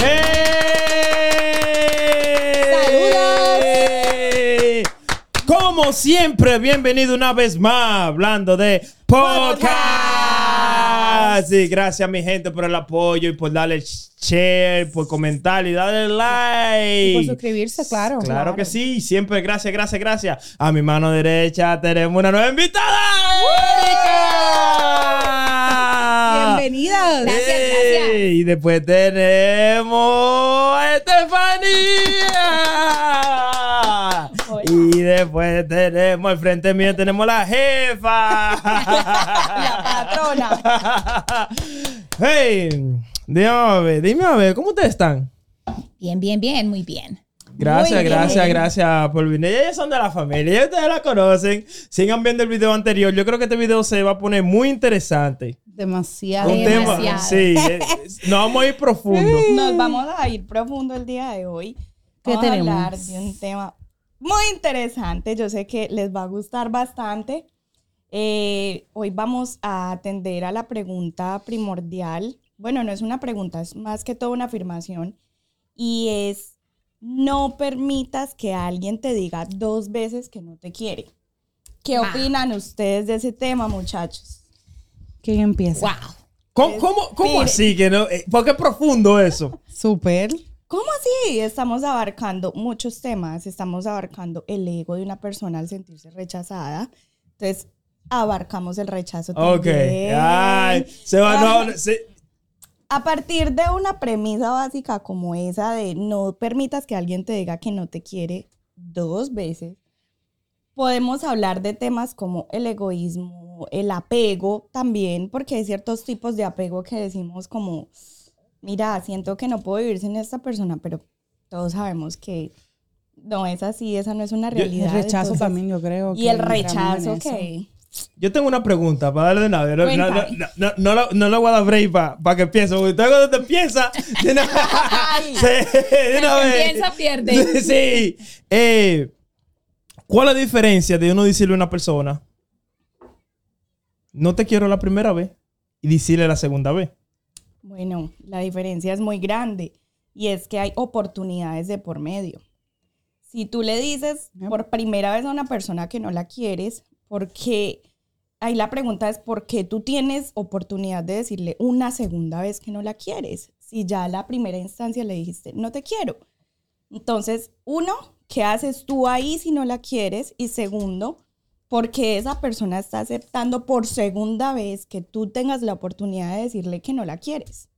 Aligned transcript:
¡Eh! 0.00 0.28
Como 5.46 5.92
siempre, 5.92 6.58
bienvenido 6.58 7.14
una 7.14 7.32
vez 7.32 7.58
más 7.58 8.08
hablando 8.08 8.56
de 8.56 8.86
podcast. 9.06 9.68
Sí, 11.48 11.68
gracias 11.68 12.10
mi 12.10 12.22
gente 12.22 12.50
por 12.50 12.64
el 12.64 12.74
apoyo 12.74 13.30
y 13.30 13.32
por 13.32 13.52
darle 13.52 13.82
share, 14.20 14.90
por 14.90 15.06
comentar 15.08 15.66
y 15.66 15.72
darle 15.72 16.08
like. 16.08 17.10
Y 17.10 17.14
por 17.14 17.24
suscribirse, 17.24 17.88
claro. 17.88 18.18
Claro, 18.18 18.54
que 18.56 18.64
sí, 18.66 19.00
siempre 19.00 19.40
gracias, 19.40 19.72
gracias, 19.72 19.98
gracias. 20.00 20.56
A 20.58 20.72
mi 20.72 20.82
mano 20.82 21.10
derecha 21.10 21.80
tenemos 21.80 22.18
una 22.18 22.30
nueva 22.30 22.48
invitada. 22.48 22.98
Erika. 23.82 24.37
Gracias, 27.22 27.46
gracias. 27.46 28.10
Y 28.14 28.44
después 28.44 28.84
tenemos 28.84 30.76
a 30.76 30.96
Estefanía. 30.96 32.28
Y 34.64 35.00
después 35.00 35.66
tenemos 35.68 36.30
al 36.30 36.38
frente 36.38 36.74
mío 36.74 36.94
tenemos 36.94 37.26
la 37.26 37.46
jefa. 37.46 38.50
La 38.62 40.08
patrona. 40.10 41.48
hey, 42.20 42.68
dime 43.26 43.46
a 43.46 43.80
ver, 43.80 44.02
dime 44.02 44.24
a 44.24 44.36
ver, 44.36 44.54
¿cómo 44.54 44.68
ustedes 44.68 44.90
están? 44.90 45.30
Bien, 45.98 46.20
bien, 46.20 46.40
bien, 46.40 46.68
muy 46.68 46.82
bien. 46.82 47.18
Gracias, 47.58 47.90
Muy 47.90 48.04
bien. 48.04 48.12
gracias, 48.18 48.48
gracias 48.48 49.08
por 49.10 49.28
venir. 49.28 49.50
Ellas 49.50 49.76
son 49.76 49.90
de 49.90 49.96
la 49.98 50.10
familia, 50.10 50.52
ya 50.54 50.64
ustedes 50.66 50.88
la 50.88 51.02
conocen. 51.02 51.64
Sigan 51.90 52.22
viendo 52.22 52.42
el 52.44 52.48
video 52.48 52.72
anterior. 52.72 53.12
Yo 53.12 53.24
creo 53.24 53.36
que 53.38 53.44
este 53.44 53.56
video 53.56 53.82
se 53.82 54.02
va 54.02 54.12
a 54.12 54.18
poner 54.18 54.42
muy 54.44 54.68
interesante. 54.68 55.58
Demasiado. 55.64 56.50
Un 56.50 56.64
tema, 56.64 56.96
Demasiado. 56.98 57.18
sí, 57.28 57.54
eh, 57.58 57.78
nos 58.28 58.38
vamos 58.40 58.62
a 58.62 58.66
ir 58.68 58.76
profundo. 58.76 59.38
Nos 59.54 59.76
vamos 59.76 60.06
a 60.16 60.28
ir 60.28 60.46
profundo 60.46 60.94
el 60.94 61.04
día 61.06 61.30
de 61.32 61.46
hoy. 61.46 61.74
¿Qué 62.22 62.30
Vamos 62.34 62.44
tenemos? 62.44 62.68
a 62.68 62.84
hablar 62.86 62.98
de 62.98 63.18
un 63.18 63.38
tema 63.38 63.74
muy 64.20 64.42
interesante. 64.54 65.34
Yo 65.36 65.48
sé 65.48 65.66
que 65.66 65.88
les 65.90 66.14
va 66.14 66.22
a 66.22 66.26
gustar 66.26 66.70
bastante. 66.70 67.46
Eh, 68.10 68.86
hoy 68.92 69.10
vamos 69.10 69.58
a 69.62 69.90
atender 69.92 70.44
a 70.44 70.52
la 70.52 70.66
pregunta 70.68 71.42
primordial. 71.44 72.38
Bueno, 72.56 72.82
no 72.84 72.90
es 72.92 73.02
una 73.02 73.20
pregunta, 73.20 73.60
es 73.60 73.76
más 73.76 74.02
que 74.04 74.14
todo 74.14 74.30
una 74.30 74.44
afirmación. 74.46 75.16
Y 75.74 76.08
es, 76.10 76.57
no 77.00 77.56
permitas 77.56 78.34
que 78.34 78.54
alguien 78.54 79.00
te 79.00 79.14
diga 79.14 79.46
dos 79.46 79.90
veces 79.90 80.28
que 80.28 80.42
no 80.42 80.56
te 80.56 80.72
quiere. 80.72 81.06
¿Qué 81.84 81.96
Ah. 81.96 82.10
opinan 82.10 82.52
ustedes 82.52 83.06
de 83.06 83.14
ese 83.14 83.32
tema, 83.32 83.68
muchachos? 83.68 84.42
¿Quién 85.22 85.40
empieza? 85.40 85.86
Wow. 85.86 86.14
¿Cómo, 86.52 86.78
cómo, 86.78 87.08
cómo 87.14 87.32
Mire. 87.34 87.44
así 87.44 87.76
que 87.76 87.88
no? 87.88 88.08
Eh, 88.10 88.24
¿Por 88.30 88.44
qué 88.44 88.52
profundo 88.54 89.20
eso? 89.20 89.60
Súper. 89.68 90.30
¿Cómo 90.66 90.82
así? 90.98 91.38
Estamos 91.40 91.84
abarcando 91.84 92.52
muchos 92.54 93.00
temas, 93.00 93.46
estamos 93.46 93.86
abarcando 93.86 94.44
el 94.48 94.66
ego 94.66 94.96
de 94.96 95.02
una 95.02 95.20
persona 95.20 95.60
al 95.60 95.68
sentirse 95.68 96.10
rechazada. 96.10 96.90
Entonces, 97.38 97.68
abarcamos 98.10 98.76
el 98.78 98.88
rechazo 98.88 99.32
Ok. 99.32 99.64
también. 99.64 100.14
Ay, 100.18 100.84
se 101.04 101.20
va, 101.20 101.64
no, 101.64 101.72
se- 101.76 102.06
A 102.90 103.04
partir 103.04 103.52
de 103.52 103.62
una 103.74 104.00
premisa 104.00 104.50
básica 104.50 105.00
como 105.00 105.34
esa 105.34 105.72
de 105.72 105.94
no 105.94 106.32
permitas 106.38 106.86
que 106.86 106.96
alguien 106.96 107.24
te 107.24 107.34
diga 107.34 107.58
que 107.58 107.70
no 107.70 107.86
te 107.86 108.02
quiere 108.02 108.48
dos 108.76 109.34
veces, 109.34 109.76
podemos 110.74 111.22
hablar 111.24 111.60
de 111.60 111.74
temas 111.74 112.14
como 112.14 112.46
el 112.50 112.66
egoísmo, 112.66 113.66
el 113.72 113.90
apego 113.90 114.68
también, 114.72 115.28
porque 115.28 115.56
hay 115.56 115.64
ciertos 115.64 116.04
tipos 116.04 116.36
de 116.36 116.44
apego 116.44 116.82
que 116.82 116.96
decimos 116.96 117.46
como, 117.48 117.88
mira, 118.62 118.98
siento 119.02 119.36
que 119.36 119.48
no 119.48 119.60
puedo 119.60 119.82
vivir 119.82 119.98
sin 119.98 120.16
esta 120.16 120.38
persona, 120.38 120.78
pero 120.78 121.00
todos 121.48 121.72
sabemos 121.72 122.16
que 122.16 122.52
no 123.16 123.44
es 123.46 123.62
así, 123.62 123.96
esa 123.96 124.14
no 124.14 124.22
es 124.22 124.32
una 124.32 124.48
El 124.48 124.54
realidad. 124.54 124.92
rechazo 124.92 125.34
entonces- 125.34 125.38
también, 125.40 125.68
yo 125.68 125.80
creo. 125.82 126.14
Y 126.14 126.28
el 126.28 126.38
rechazo 126.38 127.18
que... 127.18 127.68
Yo 128.16 128.32
tengo 128.32 128.46
una 128.48 128.62
pregunta 128.62 129.12
para 129.12 129.28
darle 129.28 129.42
de 129.42 129.48
nada. 129.48 129.76
No, 129.76 129.86
no, 129.86 130.10
no, 130.10 130.72
no, 130.76 130.94
no, 130.94 131.08
no, 131.12 131.28
lo- 131.28 131.40
voy 131.40 131.48
a 131.48 131.52
dar 131.52 131.64
break 131.64 131.92
para 132.22 132.36
que 132.36 132.46
piense. 132.46 132.74
Porque 132.74 132.90
usted 132.90 133.08
cuando 133.08 133.30
te 133.30 133.40
piensa, 133.44 133.90
de 134.22 134.32
una, 134.32 134.42
de 135.42 136.18
una 136.18 136.36
vez. 136.40 136.64
piensa, 136.72 136.92
pierde. 136.96 137.60
Sí. 137.62 138.16
Eh, 138.50 139.10
¿Cuál 140.06 140.28
es 140.28 140.34
la 140.34 140.40
diferencia 140.40 140.98
de 140.98 141.12
uno 141.12 141.24
decirle 141.24 141.54
a 141.54 141.56
una 141.56 141.70
persona, 141.70 142.22
no 144.12 144.34
te 144.34 144.46
quiero 144.46 144.68
la 144.68 144.78
primera 144.78 145.12
vez, 145.12 145.30
y 145.80 145.88
decirle 145.88 146.26
la 146.26 146.36
segunda 146.36 146.72
vez? 146.72 146.90
Bueno, 147.62 148.10
la 148.26 148.38
diferencia 148.40 148.92
es 148.92 149.00
muy 149.00 149.18
grande 149.18 149.72
y 150.14 150.28
es 150.28 150.48
que 150.48 150.58
hay 150.58 150.72
oportunidades 150.76 151.68
de 151.68 151.78
por 151.78 151.98
medio. 151.98 152.40
Si 153.30 153.44
tú 153.44 153.62
le 153.62 153.78
dices 153.80 154.30
por 154.48 154.70
primera 154.70 155.14
vez 155.14 155.24
a 155.26 155.30
una 155.30 155.44
persona 155.44 155.88
que 155.88 156.00
no 156.00 156.10
la 156.10 156.26
quieres, 156.26 156.82
porque 157.08 157.82
ahí 158.40 158.54
la 158.54 158.70
pregunta 158.70 159.08
es 159.08 159.18
por 159.18 159.46
qué 159.46 159.64
tú 159.64 159.80
tienes 159.80 160.32
oportunidad 160.34 161.04
de 161.04 161.16
decirle 161.16 161.56
una 161.58 161.90
segunda 161.90 162.40
vez 162.42 162.60
que 162.60 162.70
no 162.70 162.82
la 162.82 162.94
quieres, 162.94 163.52
si 163.58 163.84
ya 163.84 164.04
a 164.04 164.08
la 164.08 164.26
primera 164.26 164.58
instancia 164.58 165.04
le 165.04 165.14
dijiste 165.14 165.52
no 165.54 165.72
te 165.72 165.82
quiero. 165.82 166.18
Entonces, 166.90 167.50
uno, 167.64 167.92
¿qué 168.28 168.44
haces 168.44 168.86
tú 168.86 169.06
ahí 169.06 169.38
si 169.38 169.50
no 169.50 169.64
la 169.64 169.78
quieres? 169.78 170.34
Y 170.38 170.48
segundo, 170.48 171.26
porque 171.68 172.16
esa 172.16 172.40
persona 172.40 172.78
está 172.78 173.00
aceptando 173.00 173.66
por 173.66 173.86
segunda 173.86 174.54
vez 174.54 174.86
que 174.86 175.02
tú 175.02 175.28
tengas 175.28 175.60
la 175.62 175.74
oportunidad 175.74 176.34
de 176.36 176.44
decirle 176.44 176.80
que 176.80 176.94
no 176.94 177.04
la 177.04 177.18
quieres. 177.18 177.68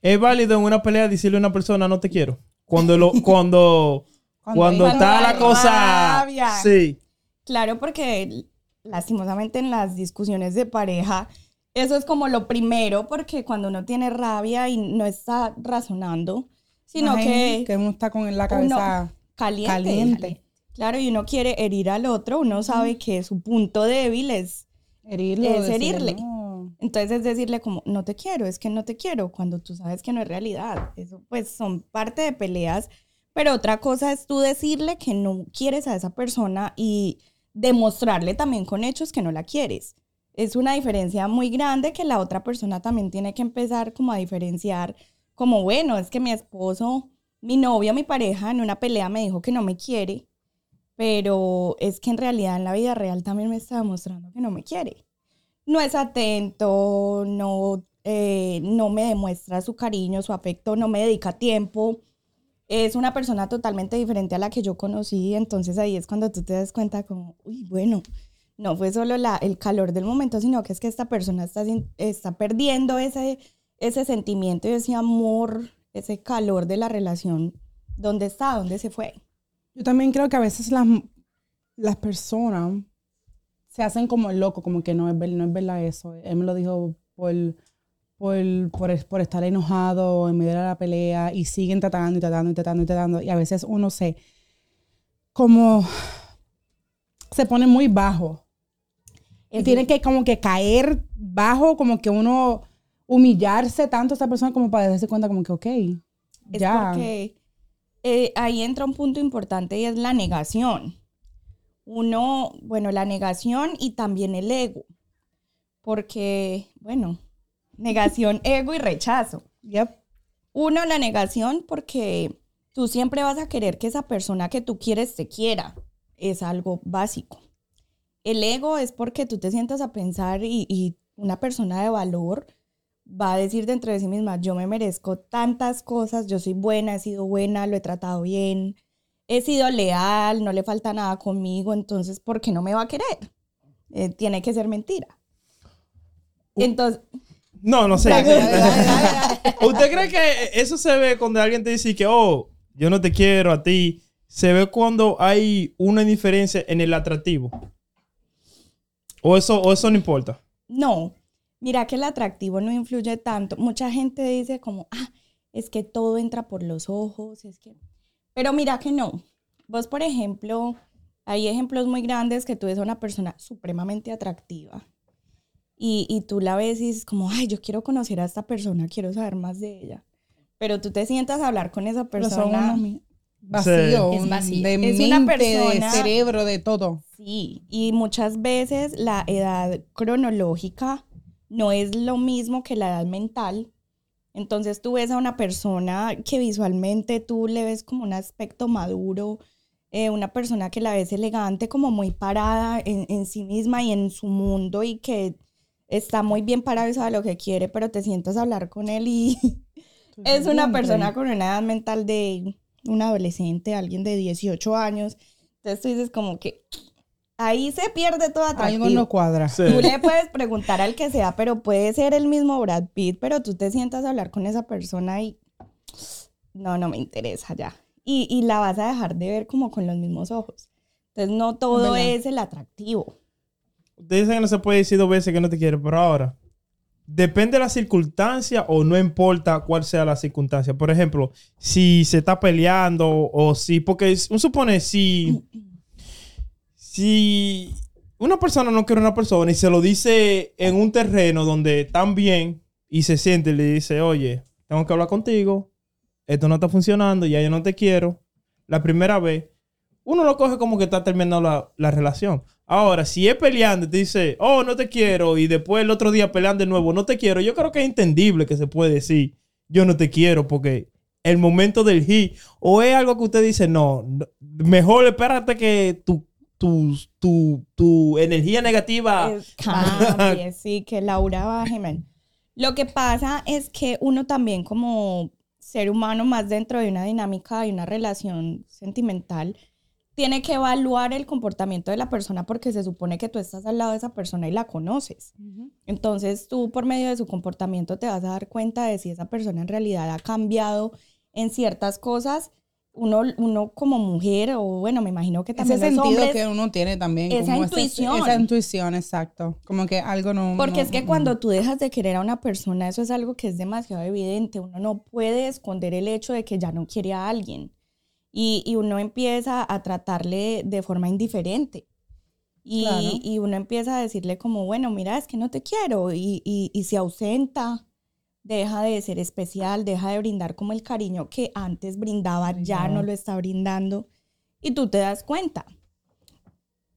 ¿Es 0.00 0.18
válido 0.18 0.58
en 0.58 0.64
una 0.64 0.82
pelea 0.82 1.08
decirle 1.08 1.36
a 1.36 1.40
una 1.40 1.52
persona 1.52 1.86
no 1.86 2.00
te 2.00 2.08
quiero? 2.08 2.38
Cuando 2.64 2.96
lo, 2.96 3.12
cuando, 3.22 4.06
cuando, 4.42 4.58
Cuando 4.58 4.86
está 4.86 5.20
la 5.20 5.38
cosa. 5.38 6.20
Rabia. 6.20 6.50
Sí. 6.62 6.98
Claro, 7.44 7.78
porque 7.78 8.46
lastimosamente 8.84 9.58
en 9.58 9.70
las 9.70 9.96
discusiones 9.96 10.54
de 10.54 10.66
pareja, 10.66 11.28
eso 11.74 11.96
es 11.96 12.04
como 12.04 12.28
lo 12.28 12.48
primero, 12.48 13.06
porque 13.08 13.44
cuando 13.44 13.68
uno 13.68 13.84
tiene 13.84 14.10
rabia 14.10 14.68
y 14.68 14.76
no 14.76 15.06
está 15.06 15.54
razonando, 15.56 16.48
sino 16.84 17.16
que, 17.16 17.64
que 17.66 17.76
uno 17.76 17.90
está 17.90 18.10
con 18.10 18.36
la 18.36 18.48
cabeza 18.48 19.14
caliente. 19.34 19.72
caliente. 19.72 20.42
Claro, 20.74 20.98
y 20.98 21.08
uno 21.08 21.24
quiere 21.24 21.54
herir 21.58 21.90
al 21.90 22.06
otro, 22.06 22.40
uno 22.40 22.62
sabe 22.62 22.98
que 22.98 23.22
su 23.22 23.40
punto 23.40 23.84
débil 23.84 24.30
es 24.30 24.68
Herirlo. 25.04 25.48
Es 25.48 25.68
herirle. 25.68 26.14
no. 26.14 26.76
Entonces 26.78 27.10
es 27.10 27.24
decirle 27.24 27.60
como, 27.60 27.82
no 27.86 28.04
te 28.04 28.14
quiero, 28.14 28.46
es 28.46 28.58
que 28.58 28.70
no 28.70 28.84
te 28.84 28.96
quiero, 28.96 29.30
cuando 29.30 29.58
tú 29.58 29.74
sabes 29.74 30.02
que 30.02 30.12
no 30.12 30.22
es 30.22 30.28
realidad. 30.28 30.90
Eso 30.96 31.22
pues 31.28 31.50
son 31.50 31.80
parte 31.80 32.22
de 32.22 32.32
peleas, 32.32 32.88
pero 33.32 33.52
otra 33.52 33.80
cosa 33.80 34.12
es 34.12 34.26
tú 34.26 34.38
decirle 34.38 34.96
que 34.96 35.14
no 35.14 35.46
quieres 35.52 35.86
a 35.86 35.96
esa 35.96 36.10
persona 36.10 36.72
y 36.76 37.18
demostrarle 37.54 38.34
también 38.34 38.64
con 38.64 38.84
hechos 38.84 39.12
que 39.12 39.22
no 39.22 39.32
la 39.32 39.44
quieres. 39.44 39.96
Es 40.34 40.56
una 40.56 40.74
diferencia 40.74 41.28
muy 41.28 41.50
grande 41.50 41.92
que 41.92 42.04
la 42.04 42.18
otra 42.18 42.42
persona 42.44 42.80
también 42.80 43.10
tiene 43.10 43.34
que 43.34 43.42
empezar 43.42 43.92
como 43.92 44.12
a 44.12 44.16
diferenciar, 44.16 44.96
como 45.34 45.62
bueno, 45.62 45.98
es 45.98 46.10
que 46.10 46.20
mi 46.20 46.32
esposo, 46.32 47.10
mi 47.40 47.56
novio, 47.56 47.94
mi 47.94 48.04
pareja 48.04 48.50
en 48.50 48.60
una 48.60 48.80
pelea 48.80 49.08
me 49.08 49.22
dijo 49.22 49.42
que 49.42 49.52
no 49.52 49.62
me 49.62 49.76
quiere, 49.76 50.26
pero 50.96 51.76
es 51.80 52.00
que 52.00 52.10
en 52.10 52.18
realidad 52.18 52.56
en 52.56 52.64
la 52.64 52.72
vida 52.72 52.94
real 52.94 53.22
también 53.22 53.50
me 53.50 53.56
está 53.56 53.76
demostrando 53.78 54.32
que 54.32 54.40
no 54.40 54.50
me 54.50 54.64
quiere 54.64 55.06
no 55.66 55.80
es 55.80 55.94
atento, 55.94 57.24
no, 57.26 57.84
eh, 58.04 58.60
no 58.62 58.90
me 58.90 59.04
demuestra 59.04 59.60
su 59.60 59.76
cariño, 59.76 60.22
su 60.22 60.32
afecto, 60.32 60.76
no 60.76 60.88
me 60.88 61.00
dedica 61.00 61.38
tiempo. 61.38 62.00
Es 62.74 62.96
una 62.96 63.12
persona 63.12 63.50
totalmente 63.50 63.96
diferente 63.96 64.34
a 64.34 64.38
la 64.38 64.48
que 64.48 64.62
yo 64.62 64.78
conocí, 64.78 65.34
entonces 65.34 65.76
ahí 65.76 65.94
es 65.94 66.06
cuando 66.06 66.32
tú 66.32 66.42
te 66.42 66.54
das 66.54 66.72
cuenta 66.72 67.02
como, 67.02 67.36
uy, 67.44 67.66
bueno, 67.68 68.02
no 68.56 68.78
fue 68.78 68.90
solo 68.90 69.18
la, 69.18 69.36
el 69.36 69.58
calor 69.58 69.92
del 69.92 70.06
momento, 70.06 70.40
sino 70.40 70.62
que 70.62 70.72
es 70.72 70.80
que 70.80 70.88
esta 70.88 71.04
persona 71.04 71.44
está, 71.44 71.66
está 71.98 72.38
perdiendo 72.38 72.96
ese, 72.96 73.38
ese 73.76 74.06
sentimiento 74.06 74.68
y 74.68 74.70
ese 74.70 74.94
amor, 74.94 75.68
ese 75.92 76.22
calor 76.22 76.64
de 76.64 76.78
la 76.78 76.88
relación. 76.88 77.52
¿Dónde 77.98 78.24
está? 78.24 78.56
¿Dónde 78.56 78.78
se 78.78 78.88
fue? 78.88 79.20
Yo 79.74 79.84
también 79.84 80.10
creo 80.10 80.30
que 80.30 80.36
a 80.36 80.40
veces 80.40 80.72
las, 80.72 80.86
las 81.76 81.96
personas 81.96 82.82
se 83.68 83.82
hacen 83.82 84.06
como 84.06 84.32
loco, 84.32 84.62
como 84.62 84.82
que 84.82 84.94
no 84.94 85.10
es, 85.10 85.14
no 85.14 85.44
es 85.44 85.52
verdad 85.52 85.84
eso. 85.84 86.14
Él 86.24 86.36
me 86.36 86.46
lo 86.46 86.54
dijo 86.54 86.96
por, 87.16 87.34
por, 88.22 88.36
por, 88.70 89.04
por 89.06 89.20
estar 89.20 89.42
enojado 89.42 90.28
en 90.28 90.38
medio 90.38 90.52
de 90.52 90.58
la 90.58 90.78
pelea 90.78 91.32
y 91.34 91.44
siguen 91.44 91.80
tratando 91.80 92.18
y 92.18 92.20
tratando 92.20 92.52
y 92.52 92.54
tratando 92.54 92.82
y 92.84 92.86
tratando. 92.86 93.20
Y 93.20 93.28
a 93.30 93.34
veces 93.34 93.64
uno 93.66 93.90
se, 93.90 94.14
como, 95.32 95.84
se 97.32 97.46
pone 97.46 97.66
muy 97.66 97.88
bajo. 97.88 98.46
Y 99.50 99.64
tiene 99.64 99.88
que 99.88 100.00
como 100.00 100.22
que 100.22 100.38
caer 100.38 101.04
bajo, 101.16 101.76
como 101.76 101.98
que 101.98 102.10
uno 102.10 102.62
humillarse 103.06 103.88
tanto 103.88 104.14
a 104.14 104.16
esa 104.16 104.28
persona 104.28 104.52
como 104.52 104.70
para 104.70 104.88
darse 104.88 105.08
cuenta 105.08 105.26
como 105.26 105.42
que, 105.42 105.52
ok, 105.52 105.66
Es 105.66 106.60
ya. 106.60 106.92
porque 106.92 107.34
eh, 108.04 108.32
ahí 108.36 108.62
entra 108.62 108.84
un 108.84 108.94
punto 108.94 109.18
importante 109.18 109.76
y 109.80 109.84
es 109.84 109.96
la 109.96 110.12
negación. 110.12 110.96
Uno, 111.84 112.52
bueno, 112.62 112.92
la 112.92 113.04
negación 113.04 113.72
y 113.80 113.96
también 113.96 114.36
el 114.36 114.48
ego. 114.48 114.84
Porque, 115.80 116.68
bueno, 116.78 117.18
Negación, 117.82 118.40
ego 118.44 118.74
y 118.74 118.78
rechazo. 118.78 119.42
Yep. 119.62 119.90
Uno, 120.52 120.86
la 120.86 120.98
negación 120.98 121.64
porque 121.66 122.40
tú 122.70 122.86
siempre 122.86 123.24
vas 123.24 123.38
a 123.38 123.48
querer 123.48 123.76
que 123.78 123.88
esa 123.88 124.02
persona 124.02 124.48
que 124.48 124.60
tú 124.60 124.78
quieres 124.78 125.16
te 125.16 125.26
quiera. 125.26 125.74
Es 126.16 126.44
algo 126.44 126.80
básico. 126.84 127.40
El 128.22 128.44
ego 128.44 128.78
es 128.78 128.92
porque 128.92 129.26
tú 129.26 129.38
te 129.38 129.50
sientas 129.50 129.80
a 129.80 129.92
pensar 129.92 130.44
y, 130.44 130.64
y 130.68 130.96
una 131.16 131.40
persona 131.40 131.82
de 131.82 131.90
valor 131.90 132.46
va 133.04 133.34
a 133.34 133.36
decir 133.36 133.66
dentro 133.66 133.90
de 133.90 133.98
sí 133.98 134.06
misma, 134.06 134.36
yo 134.36 134.54
me 134.54 134.68
merezco 134.68 135.18
tantas 135.18 135.82
cosas, 135.82 136.28
yo 136.28 136.38
soy 136.38 136.52
buena, 136.52 136.94
he 136.94 136.98
sido 137.00 137.26
buena, 137.26 137.66
lo 137.66 137.76
he 137.76 137.80
tratado 137.80 138.22
bien, 138.22 138.76
he 139.26 139.42
sido 139.42 139.68
leal, 139.70 140.44
no 140.44 140.52
le 140.52 140.62
falta 140.62 140.92
nada 140.92 141.18
conmigo, 141.18 141.74
entonces, 141.74 142.20
¿por 142.20 142.40
qué 142.40 142.52
no 142.52 142.62
me 142.62 142.74
va 142.74 142.82
a 142.82 142.88
querer? 142.88 143.32
Eh, 143.90 144.08
tiene 144.10 144.40
que 144.40 144.54
ser 144.54 144.68
mentira. 144.68 145.18
Entonces, 146.54 147.02
No, 147.62 147.86
no 147.86 147.96
sé. 147.96 148.10
¿Usted 149.62 149.90
cree 149.90 150.08
que 150.08 150.50
eso 150.60 150.76
se 150.76 150.96
ve 150.98 151.16
cuando 151.16 151.40
alguien 151.40 151.62
te 151.62 151.70
dice 151.70 151.94
que, 151.94 152.06
oh, 152.06 152.50
yo 152.74 152.90
no 152.90 153.00
te 153.00 153.12
quiero 153.12 153.52
a 153.52 153.62
ti? 153.62 154.02
Se 154.26 154.52
ve 154.52 154.66
cuando 154.66 155.16
hay 155.20 155.74
una 155.78 156.02
diferencia 156.02 156.64
en 156.66 156.80
el 156.80 156.92
atractivo. 156.92 157.50
O 159.22 159.36
eso, 159.36 159.60
o 159.62 159.72
eso 159.72 159.90
no 159.90 159.96
importa. 159.96 160.42
No, 160.66 161.14
mira 161.60 161.86
que 161.86 161.94
el 161.94 162.02
atractivo 162.02 162.60
no 162.60 162.72
influye 162.72 163.16
tanto. 163.16 163.56
Mucha 163.56 163.90
gente 163.92 164.22
dice 164.24 164.58
como, 164.58 164.88
ah, 164.90 165.12
es 165.52 165.70
que 165.70 165.84
todo 165.84 166.18
entra 166.18 166.48
por 166.48 166.64
los 166.64 166.88
ojos, 166.88 167.44
es 167.44 167.60
que... 167.60 167.76
Pero 168.34 168.52
mira 168.52 168.78
que 168.80 168.90
no. 168.90 169.22
Vos, 169.68 169.86
por 169.86 170.02
ejemplo, 170.02 170.74
hay 171.24 171.46
ejemplos 171.46 171.86
muy 171.86 172.02
grandes 172.02 172.44
que 172.44 172.56
tú 172.56 172.66
ves 172.66 172.78
a 172.78 172.82
una 172.82 172.98
persona 172.98 173.36
supremamente 173.38 174.10
atractiva 174.10 174.88
y, 175.76 176.06
y 176.08 176.22
tú 176.22 176.40
la 176.40 176.56
ves 176.56 176.80
y 176.80 176.86
dices 176.88 177.04
como, 177.04 177.30
ay, 177.30 177.46
yo 177.46 177.60
quiero 177.60 177.82
conocer 177.82 178.20
a 178.20 178.24
esta 178.24 178.46
persona, 178.46 178.86
quiero 178.88 179.12
saber 179.12 179.34
más 179.36 179.60
de 179.60 179.80
ella. 179.82 180.04
Pero 180.58 180.80
tú 180.80 180.92
te 180.92 181.06
sientas 181.06 181.40
a 181.40 181.48
hablar 181.48 181.70
con 181.72 181.86
esa 181.88 182.04
persona. 182.08 182.76
vacío, 183.40 184.12
Es 184.12 184.28
vacío. 184.28 184.62
de 184.62 184.74
Es 184.74 185.00
una 185.00 185.20
mente, 185.20 185.44
de 185.44 185.58
persona- 185.64 185.90
cerebro, 185.92 186.44
de 186.44 186.58
todo. 186.60 187.02
Sí, 187.16 187.64
y 187.68 187.92
muchas 187.92 188.40
veces 188.40 188.94
la 188.96 189.24
edad 189.26 189.80
cronológica 189.92 191.04
no 191.48 191.72
es 191.72 191.94
lo 191.96 192.16
mismo 192.16 192.62
que 192.62 192.76
la 192.76 192.88
edad 192.88 193.06
mental. 193.06 193.72
Entonces 194.34 194.80
tú 194.80 194.92
ves 194.92 195.10
a 195.10 195.18
una 195.18 195.36
persona 195.36 196.16
que 196.24 196.38
visualmente 196.38 197.20
tú 197.20 197.46
le 197.48 197.64
ves 197.64 197.82
como 197.82 198.04
un 198.04 198.12
aspecto 198.12 198.66
maduro, 198.68 199.38
eh, 199.90 200.08
una 200.10 200.32
persona 200.32 200.70
que 200.70 200.80
la 200.80 200.94
ves 200.94 201.12
elegante, 201.12 201.68
como 201.68 201.90
muy 201.90 202.12
parada 202.12 202.80
en, 202.82 203.04
en 203.10 203.26
sí 203.26 203.44
misma 203.44 203.82
y 203.82 203.92
en 203.92 204.08
su 204.10 204.26
mundo 204.28 204.82
y 204.84 204.98
que 204.98 205.34
está 205.92 206.22
muy 206.22 206.40
bien 206.40 206.62
parado 206.62 206.88
y 206.88 206.94
sabe 206.94 207.10
lo 207.10 207.22
que 207.22 207.36
quiere, 207.36 207.68
pero 207.68 207.90
te 207.90 208.02
sientas 208.02 208.36
a 208.36 208.42
hablar 208.42 208.70
con 208.70 208.88
él 208.88 209.06
y 209.06 209.38
es 210.24 210.46
una 210.46 210.72
persona 210.72 211.12
con 211.12 211.28
una 211.28 211.44
edad 211.44 211.62
mental 211.62 212.06
de 212.06 212.58
un 212.86 213.02
adolescente, 213.02 213.74
alguien 213.74 214.02
de 214.02 214.16
18 214.16 214.74
años. 214.74 215.18
Entonces 215.56 215.82
tú 215.82 215.88
dices 215.88 216.10
como 216.10 216.38
que 216.38 216.64
ahí 217.36 217.72
se 217.72 217.90
pierde 217.90 218.30
todo 218.30 218.44
atractivo. 218.44 218.86
Algo 218.86 218.94
no 218.94 219.08
cuadra. 219.08 219.50
Sí. 219.50 219.64
Tú 219.68 219.80
le 219.82 219.98
puedes 219.98 220.30
preguntar 220.30 220.80
al 220.80 220.94
que 220.94 221.10
sea, 221.10 221.36
pero 221.36 221.62
puede 221.62 221.92
ser 221.92 222.14
el 222.14 222.26
mismo 222.26 222.58
Brad 222.60 222.88
Pitt, 222.94 223.18
pero 223.20 223.42
tú 223.42 223.54
te 223.54 223.70
sientas 223.70 224.06
a 224.06 224.10
hablar 224.10 224.30
con 224.30 224.46
esa 224.46 224.62
persona 224.62 225.22
y 225.22 225.38
no, 226.54 226.78
no 226.78 226.88
me 226.88 226.96
interesa 226.96 227.54
ya. 227.54 227.76
Y, 228.02 228.26
y 228.30 228.42
la 228.42 228.58
vas 228.60 228.78
a 228.78 228.88
dejar 228.88 229.14
de 229.16 229.28
ver 229.28 229.46
como 229.46 229.70
con 229.70 229.86
los 229.86 229.96
mismos 229.96 230.30
ojos. 230.30 230.70
Entonces 231.08 231.36
no 231.36 231.56
todo 231.56 231.92
verdad. 231.92 232.08
es 232.08 232.24
el 232.24 232.38
atractivo. 232.38 233.18
Usted 234.02 234.20
dice 234.22 234.34
que 234.34 234.40
no 234.40 234.48
se 234.48 234.58
puede 234.58 234.78
decir 234.78 234.98
dos 234.98 235.08
veces 235.08 235.32
que 235.32 235.40
no 235.40 235.48
te 235.48 235.58
quiere, 235.58 235.78
pero 235.78 235.98
ahora, 235.98 236.36
depende 237.06 237.52
de 237.52 237.60
la 237.60 237.68
circunstancia 237.68 238.62
o 238.68 238.84
no 238.84 238.98
importa 238.98 239.60
cuál 239.60 239.84
sea 239.84 240.04
la 240.04 240.16
circunstancia. 240.16 240.74
Por 240.74 240.90
ejemplo, 240.90 241.32
si 241.58 242.04
se 242.04 242.18
está 242.18 242.40
peleando 242.40 243.30
o 243.32 243.54
si, 243.54 243.80
porque 243.80 244.16
un 244.30 244.38
supone, 244.38 244.80
si, 244.80 245.44
si 246.74 247.74
una 248.18 248.38
persona 248.38 248.70
no 248.70 248.86
quiere 248.86 249.00
a 249.00 249.06
una 249.06 249.14
persona 249.14 249.50
y 249.50 249.54
se 249.54 249.70
lo 249.70 249.80
dice 249.80 250.54
en 250.58 250.74
un 250.74 250.92
terreno 250.92 251.44
donde 251.44 251.82
están 251.82 252.14
bien 252.14 252.62
y 252.88 253.02
se 253.02 253.16
siente 253.16 253.50
y 253.50 253.54
le 253.54 253.64
dice, 253.74 254.00
oye, 254.00 254.44
tengo 254.66 254.86
que 254.86 254.92
hablar 254.92 255.08
contigo, 255.08 255.72
esto 256.26 256.48
no 256.48 256.56
está 256.56 256.68
funcionando, 256.68 257.26
ya 257.26 257.40
yo 257.40 257.50
no 257.50 257.62
te 257.62 257.74
quiero, 257.74 258.20
la 258.66 258.82
primera 258.82 259.18
vez, 259.18 259.44
uno 260.04 260.24
lo 260.24 260.36
coge 260.36 260.58
como 260.58 260.78
que 260.78 260.84
está 260.84 261.04
terminando 261.04 261.40
la, 261.40 261.72
la 261.76 261.90
relación. 261.90 262.42
Ahora, 262.72 263.04
si 263.04 263.28
es 263.28 263.34
peleando 263.34 263.86
te 263.86 263.98
dice, 263.98 264.34
oh, 264.40 264.64
no 264.64 264.74
te 264.74 264.88
quiero, 264.88 265.36
y 265.36 265.46
después 265.46 265.84
el 265.84 265.90
otro 265.90 266.10
día 266.10 266.32
pelean 266.32 266.56
de 266.56 266.64
nuevo, 266.64 266.94
no 266.94 267.04
te 267.04 267.18
quiero, 267.18 267.42
yo 267.42 267.54
creo 267.54 267.70
que 267.70 267.80
es 267.80 267.84
entendible 267.84 268.46
que 268.46 268.56
se 268.56 268.66
puede 268.66 268.94
decir, 268.94 269.36
yo 269.68 269.84
no 269.84 269.94
te 269.94 270.08
quiero, 270.08 270.48
porque 270.48 270.88
el 271.22 271.36
momento 271.36 271.84
del 271.84 272.02
hit, 272.02 272.38
o 272.60 272.80
es 272.80 272.94
algo 272.94 273.18
que 273.18 273.24
usted 273.24 273.42
dice, 273.42 273.68
no, 273.68 274.06
mejor 274.40 275.06
espérate 275.06 275.54
que 275.54 276.02
tu, 276.06 276.26
tu, 276.56 276.96
tu, 277.18 277.62
tu 277.74 278.16
energía 278.16 278.62
negativa. 278.62 279.30
Cambie, 279.62 280.52
sí, 280.58 280.80
que 280.80 281.02
Laura 281.02 281.44
baje, 281.44 281.78
men. 281.78 282.06
Lo 282.54 282.74
que 282.74 282.86
pasa 282.86 283.42
es 283.44 283.68
que 283.68 283.98
uno 284.00 284.24
también 284.24 284.64
como 284.64 285.30
ser 285.58 285.90
humano 285.90 286.24
más 286.24 286.48
dentro 286.48 286.80
de 286.80 286.88
una 286.88 287.04
dinámica, 287.04 287.60
de 287.60 287.70
una 287.70 287.84
relación 287.84 288.64
sentimental, 288.66 289.58
tiene 290.14 290.42
que 290.42 290.54
evaluar 290.54 291.12
el 291.12 291.24
comportamiento 291.26 291.90
de 291.90 291.96
la 291.96 292.10
persona 292.10 292.44
porque 292.44 292.72
se 292.72 292.84
supone 292.84 293.16
que 293.18 293.28
tú 293.28 293.38
estás 293.38 293.64
al 293.66 293.78
lado 293.78 293.92
de 293.92 293.96
esa 293.96 294.12
persona 294.14 294.46
y 294.48 294.50
la 294.52 294.64
conoces. 294.66 295.32
Entonces 295.86 296.48
tú 296.48 296.70
por 296.70 296.84
medio 296.86 297.08
de 297.08 297.16
su 297.16 297.26
comportamiento 297.26 297.98
te 297.98 298.06
vas 298.06 298.22
a 298.24 298.28
dar 298.28 298.48
cuenta 298.48 298.84
de 298.86 298.98
si 298.98 299.10
esa 299.10 299.26
persona 299.30 299.60
en 299.62 299.68
realidad 299.68 300.10
ha 300.10 300.18
cambiado 300.18 300.92
en 301.32 301.50
ciertas 301.50 301.98
cosas. 301.98 302.50
Uno, 302.94 303.22
uno 303.38 303.70
como 303.72 303.98
mujer, 303.98 304.52
o 304.54 304.62
bueno, 304.80 305.00
me 305.00 305.08
imagino 305.08 305.44
que 305.44 305.52
Ese 305.52 305.58
también 305.60 305.80
los 305.80 305.88
sentido 306.04 306.24
hombres, 306.26 306.32
que 306.42 306.46
uno 306.46 306.70
tiene 306.70 306.98
también. 306.98 307.32
esa 307.32 307.52
como 307.54 307.64
ese- 307.64 307.80
intuición. 307.80 308.16
esa 308.18 308.34
intuición, 308.34 308.94
exacto. 308.94 309.58
Como 309.64 309.86
que 309.86 309.98
algo 310.00 310.34
no... 310.34 310.56
Porque 310.58 310.76
no- 310.76 310.82
es 310.82 310.90
que 310.90 311.06
cuando 311.06 311.38
tú 311.38 311.48
dejas 311.48 311.78
de 311.78 311.88
querer 311.88 312.16
a 312.16 312.20
una 312.20 312.42
persona, 312.42 312.88
eso 312.88 313.00
es 313.00 313.10
algo 313.10 313.34
que 313.34 313.48
es 313.48 313.56
demasiado 313.56 314.02
evidente. 314.02 314.60
Uno 314.60 314.78
no 314.78 315.04
puede 315.04 315.48
esconder 315.48 315.94
el 315.94 316.06
hecho 316.06 316.34
de 316.34 316.44
que 316.44 316.58
ya 316.58 316.70
no 316.70 316.86
quiere 316.86 317.14
a 317.14 317.30
alguien. 317.30 317.72
Y, 318.32 318.62
y 318.66 318.76
uno 318.76 318.98
empieza 318.98 319.66
a 319.68 319.82
tratarle 319.82 320.62
de 320.64 320.82
forma 320.82 321.08
indiferente. 321.08 321.86
Y, 322.64 322.84
Claro. 322.84 323.08
y 323.22 323.38
uno 323.38 323.56
empieza 323.56 323.96
a 323.98 324.00
decirle 324.02 324.38
como, 324.38 324.64
bueno, 324.66 324.90
mira, 324.90 325.18
es 325.18 325.26
que 325.26 325.36
no 325.36 325.50
te 325.50 325.62
quiero. 325.62 326.12
Y, 326.12 326.42
y, 326.44 326.70
y 326.72 326.84
se 326.84 326.96
ausenta, 326.96 327.86
deja 328.44 328.82
de 328.82 329.00
ser 329.02 329.18
especial, 329.18 329.84
deja 329.84 330.10
de 330.10 330.18
brindar 330.18 330.54
como 330.54 330.72
el 330.72 330.82
cariño 330.82 331.28
que 331.28 331.52
antes 331.54 331.98
brindaba, 331.98 332.54
ya 332.62 332.88
no 332.88 333.02
lo 333.02 333.12
está 333.12 333.36
brindando. 333.36 334.08
Y 334.62 334.70
tú 334.72 334.88
te 334.88 334.98
das 334.98 335.24
cuenta. 335.24 335.66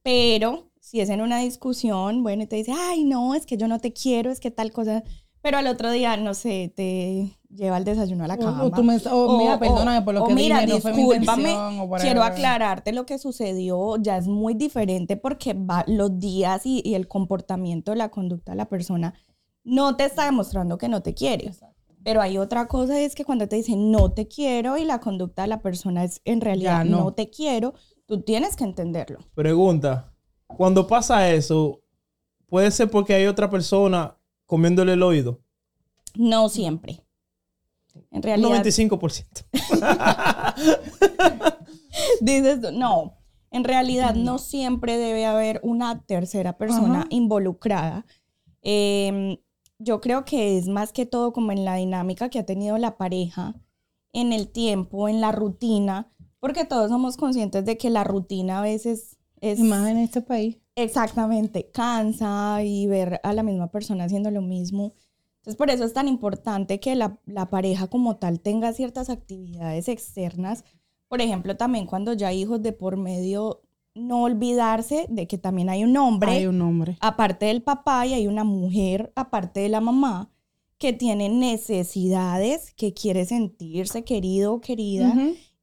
Pero 0.02 0.70
si 0.80 1.00
es 1.00 1.08
en 1.08 1.20
una 1.20 1.40
discusión, 1.40 2.22
bueno, 2.22 2.44
y 2.44 2.46
te 2.46 2.56
dice, 2.56 2.72
ay, 2.72 3.04
no, 3.04 3.34
es 3.34 3.44
que 3.44 3.56
yo 3.56 3.66
no 3.68 3.80
te 3.80 3.92
quiero, 3.92 4.30
es 4.30 4.38
que 4.40 4.50
tal 4.52 4.70
cosa. 4.72 5.02
Pero 5.42 5.58
al 5.58 5.66
otro 5.66 5.90
día, 5.90 6.16
no 6.16 6.34
sé, 6.34 6.72
te 6.74 7.36
lleva 7.56 7.78
el 7.78 7.84
desayuno 7.84 8.24
a 8.24 8.28
la 8.28 8.36
cama. 8.36 8.64
o 8.64 8.70
tú 8.70 8.82
me- 8.84 8.98
o 9.10 9.38
mira, 9.38 9.58
perdóname 9.58 10.02
por 10.02 10.14
lo 10.14 10.24
o 10.24 10.28
que 10.28 10.34
mira, 10.34 10.60
dije, 10.60 10.74
no 10.74 10.80
fue 10.80 10.92
mi 10.92 11.02
discúlpame, 11.02 11.50
intención, 11.50 11.80
o 11.80 11.90
quiero 11.96 12.22
aclararte 12.22 12.92
lo 12.92 13.06
que 13.06 13.18
sucedió, 13.18 13.96
ya 13.96 14.16
es 14.18 14.28
muy 14.28 14.54
diferente 14.54 15.16
porque 15.16 15.54
va, 15.54 15.84
los 15.86 16.18
días 16.18 16.66
y, 16.66 16.82
y 16.84 16.94
el 16.94 17.08
comportamiento, 17.08 17.94
la 17.94 18.10
conducta 18.10 18.52
de 18.52 18.56
la 18.56 18.68
persona 18.68 19.14
no 19.64 19.96
te 19.96 20.04
está 20.04 20.26
demostrando 20.26 20.78
que 20.78 20.88
no 20.88 21.02
te 21.02 21.14
quiere. 21.14 21.52
Pero 22.04 22.20
hay 22.20 22.38
otra 22.38 22.68
cosa, 22.68 23.00
es 23.00 23.16
que 23.16 23.24
cuando 23.24 23.48
te 23.48 23.56
dicen 23.56 23.90
no 23.90 24.12
te 24.12 24.28
quiero 24.28 24.76
y 24.76 24.84
la 24.84 25.00
conducta 25.00 25.42
de 25.42 25.48
la 25.48 25.60
persona 25.60 26.04
es 26.04 26.20
en 26.24 26.40
realidad 26.40 26.84
no. 26.84 26.98
no 26.98 27.14
te 27.14 27.30
quiero, 27.30 27.74
tú 28.06 28.20
tienes 28.22 28.54
que 28.54 28.62
entenderlo. 28.62 29.18
Pregunta, 29.34 30.12
cuando 30.46 30.86
pasa 30.86 31.28
eso, 31.32 31.80
puede 32.46 32.70
ser 32.70 32.88
porque 32.90 33.14
hay 33.14 33.26
otra 33.26 33.50
persona 33.50 34.16
comiéndole 34.46 34.92
el 34.92 35.02
oído. 35.02 35.40
No 36.14 36.48
siempre. 36.48 37.02
En 38.10 38.22
realidad, 38.22 38.64
95%. 38.64 39.44
dices, 42.20 42.72
no, 42.72 43.18
en 43.50 43.64
realidad 43.64 44.14
no 44.14 44.38
siempre 44.38 44.98
debe 44.98 45.24
haber 45.24 45.60
una 45.62 46.02
tercera 46.02 46.58
persona 46.58 47.00
Ajá. 47.00 47.06
involucrada. 47.10 48.06
Em, 48.62 49.38
yo 49.78 50.00
creo 50.00 50.24
que 50.24 50.58
es 50.58 50.68
más 50.68 50.92
que 50.92 51.06
todo 51.06 51.32
como 51.32 51.52
en 51.52 51.64
la 51.64 51.76
dinámica 51.76 52.28
que 52.28 52.38
ha 52.38 52.46
tenido 52.46 52.78
la 52.78 52.96
pareja, 52.96 53.54
en 54.12 54.32
el 54.32 54.48
tiempo, 54.48 55.08
en 55.08 55.20
la 55.20 55.32
rutina, 55.32 56.10
porque 56.40 56.64
todos 56.64 56.90
somos 56.90 57.16
conscientes 57.16 57.64
de 57.64 57.76
que 57.76 57.90
la 57.90 58.04
rutina 58.04 58.58
a 58.58 58.62
veces 58.62 59.18
es... 59.40 59.58
Y 59.58 59.62
más 59.62 59.88
en 59.88 59.98
este 59.98 60.22
país. 60.22 60.58
Exactamente, 60.74 61.70
cansa 61.70 62.62
y 62.62 62.86
ver 62.86 63.20
a 63.22 63.32
la 63.32 63.42
misma 63.42 63.70
persona 63.70 64.04
haciendo 64.04 64.30
lo 64.30 64.42
mismo. 64.42 64.94
Entonces, 65.46 65.56
por 65.58 65.70
eso 65.70 65.84
es 65.84 65.92
tan 65.92 66.08
importante 66.08 66.80
que 66.80 66.96
la, 66.96 67.20
la 67.24 67.48
pareja 67.50 67.86
como 67.86 68.16
tal 68.16 68.40
tenga 68.40 68.72
ciertas 68.72 69.08
actividades 69.10 69.88
externas. 69.88 70.64
Por 71.06 71.20
ejemplo, 71.20 71.56
también 71.56 71.86
cuando 71.86 72.12
ya 72.14 72.28
hay 72.28 72.42
hijos 72.42 72.60
de 72.62 72.72
por 72.72 72.96
medio, 72.96 73.62
no 73.94 74.24
olvidarse 74.24 75.06
de 75.08 75.28
que 75.28 75.38
también 75.38 75.68
hay 75.70 75.84
un 75.84 75.96
hombre, 75.96 76.32
Hay 76.32 76.46
un 76.46 76.60
hombre. 76.60 76.96
aparte 77.00 77.46
del 77.46 77.62
papá, 77.62 78.06
y 78.08 78.14
hay 78.14 78.26
una 78.26 78.42
mujer, 78.42 79.12
aparte 79.14 79.60
de 79.60 79.68
la 79.68 79.80
mamá, 79.80 80.30
que 80.78 80.92
tiene 80.92 81.28
necesidades, 81.28 82.72
que 82.74 82.92
quiere 82.92 83.24
sentirse 83.24 84.04
querido 84.04 84.52
o 84.54 84.60
querida 84.60 85.14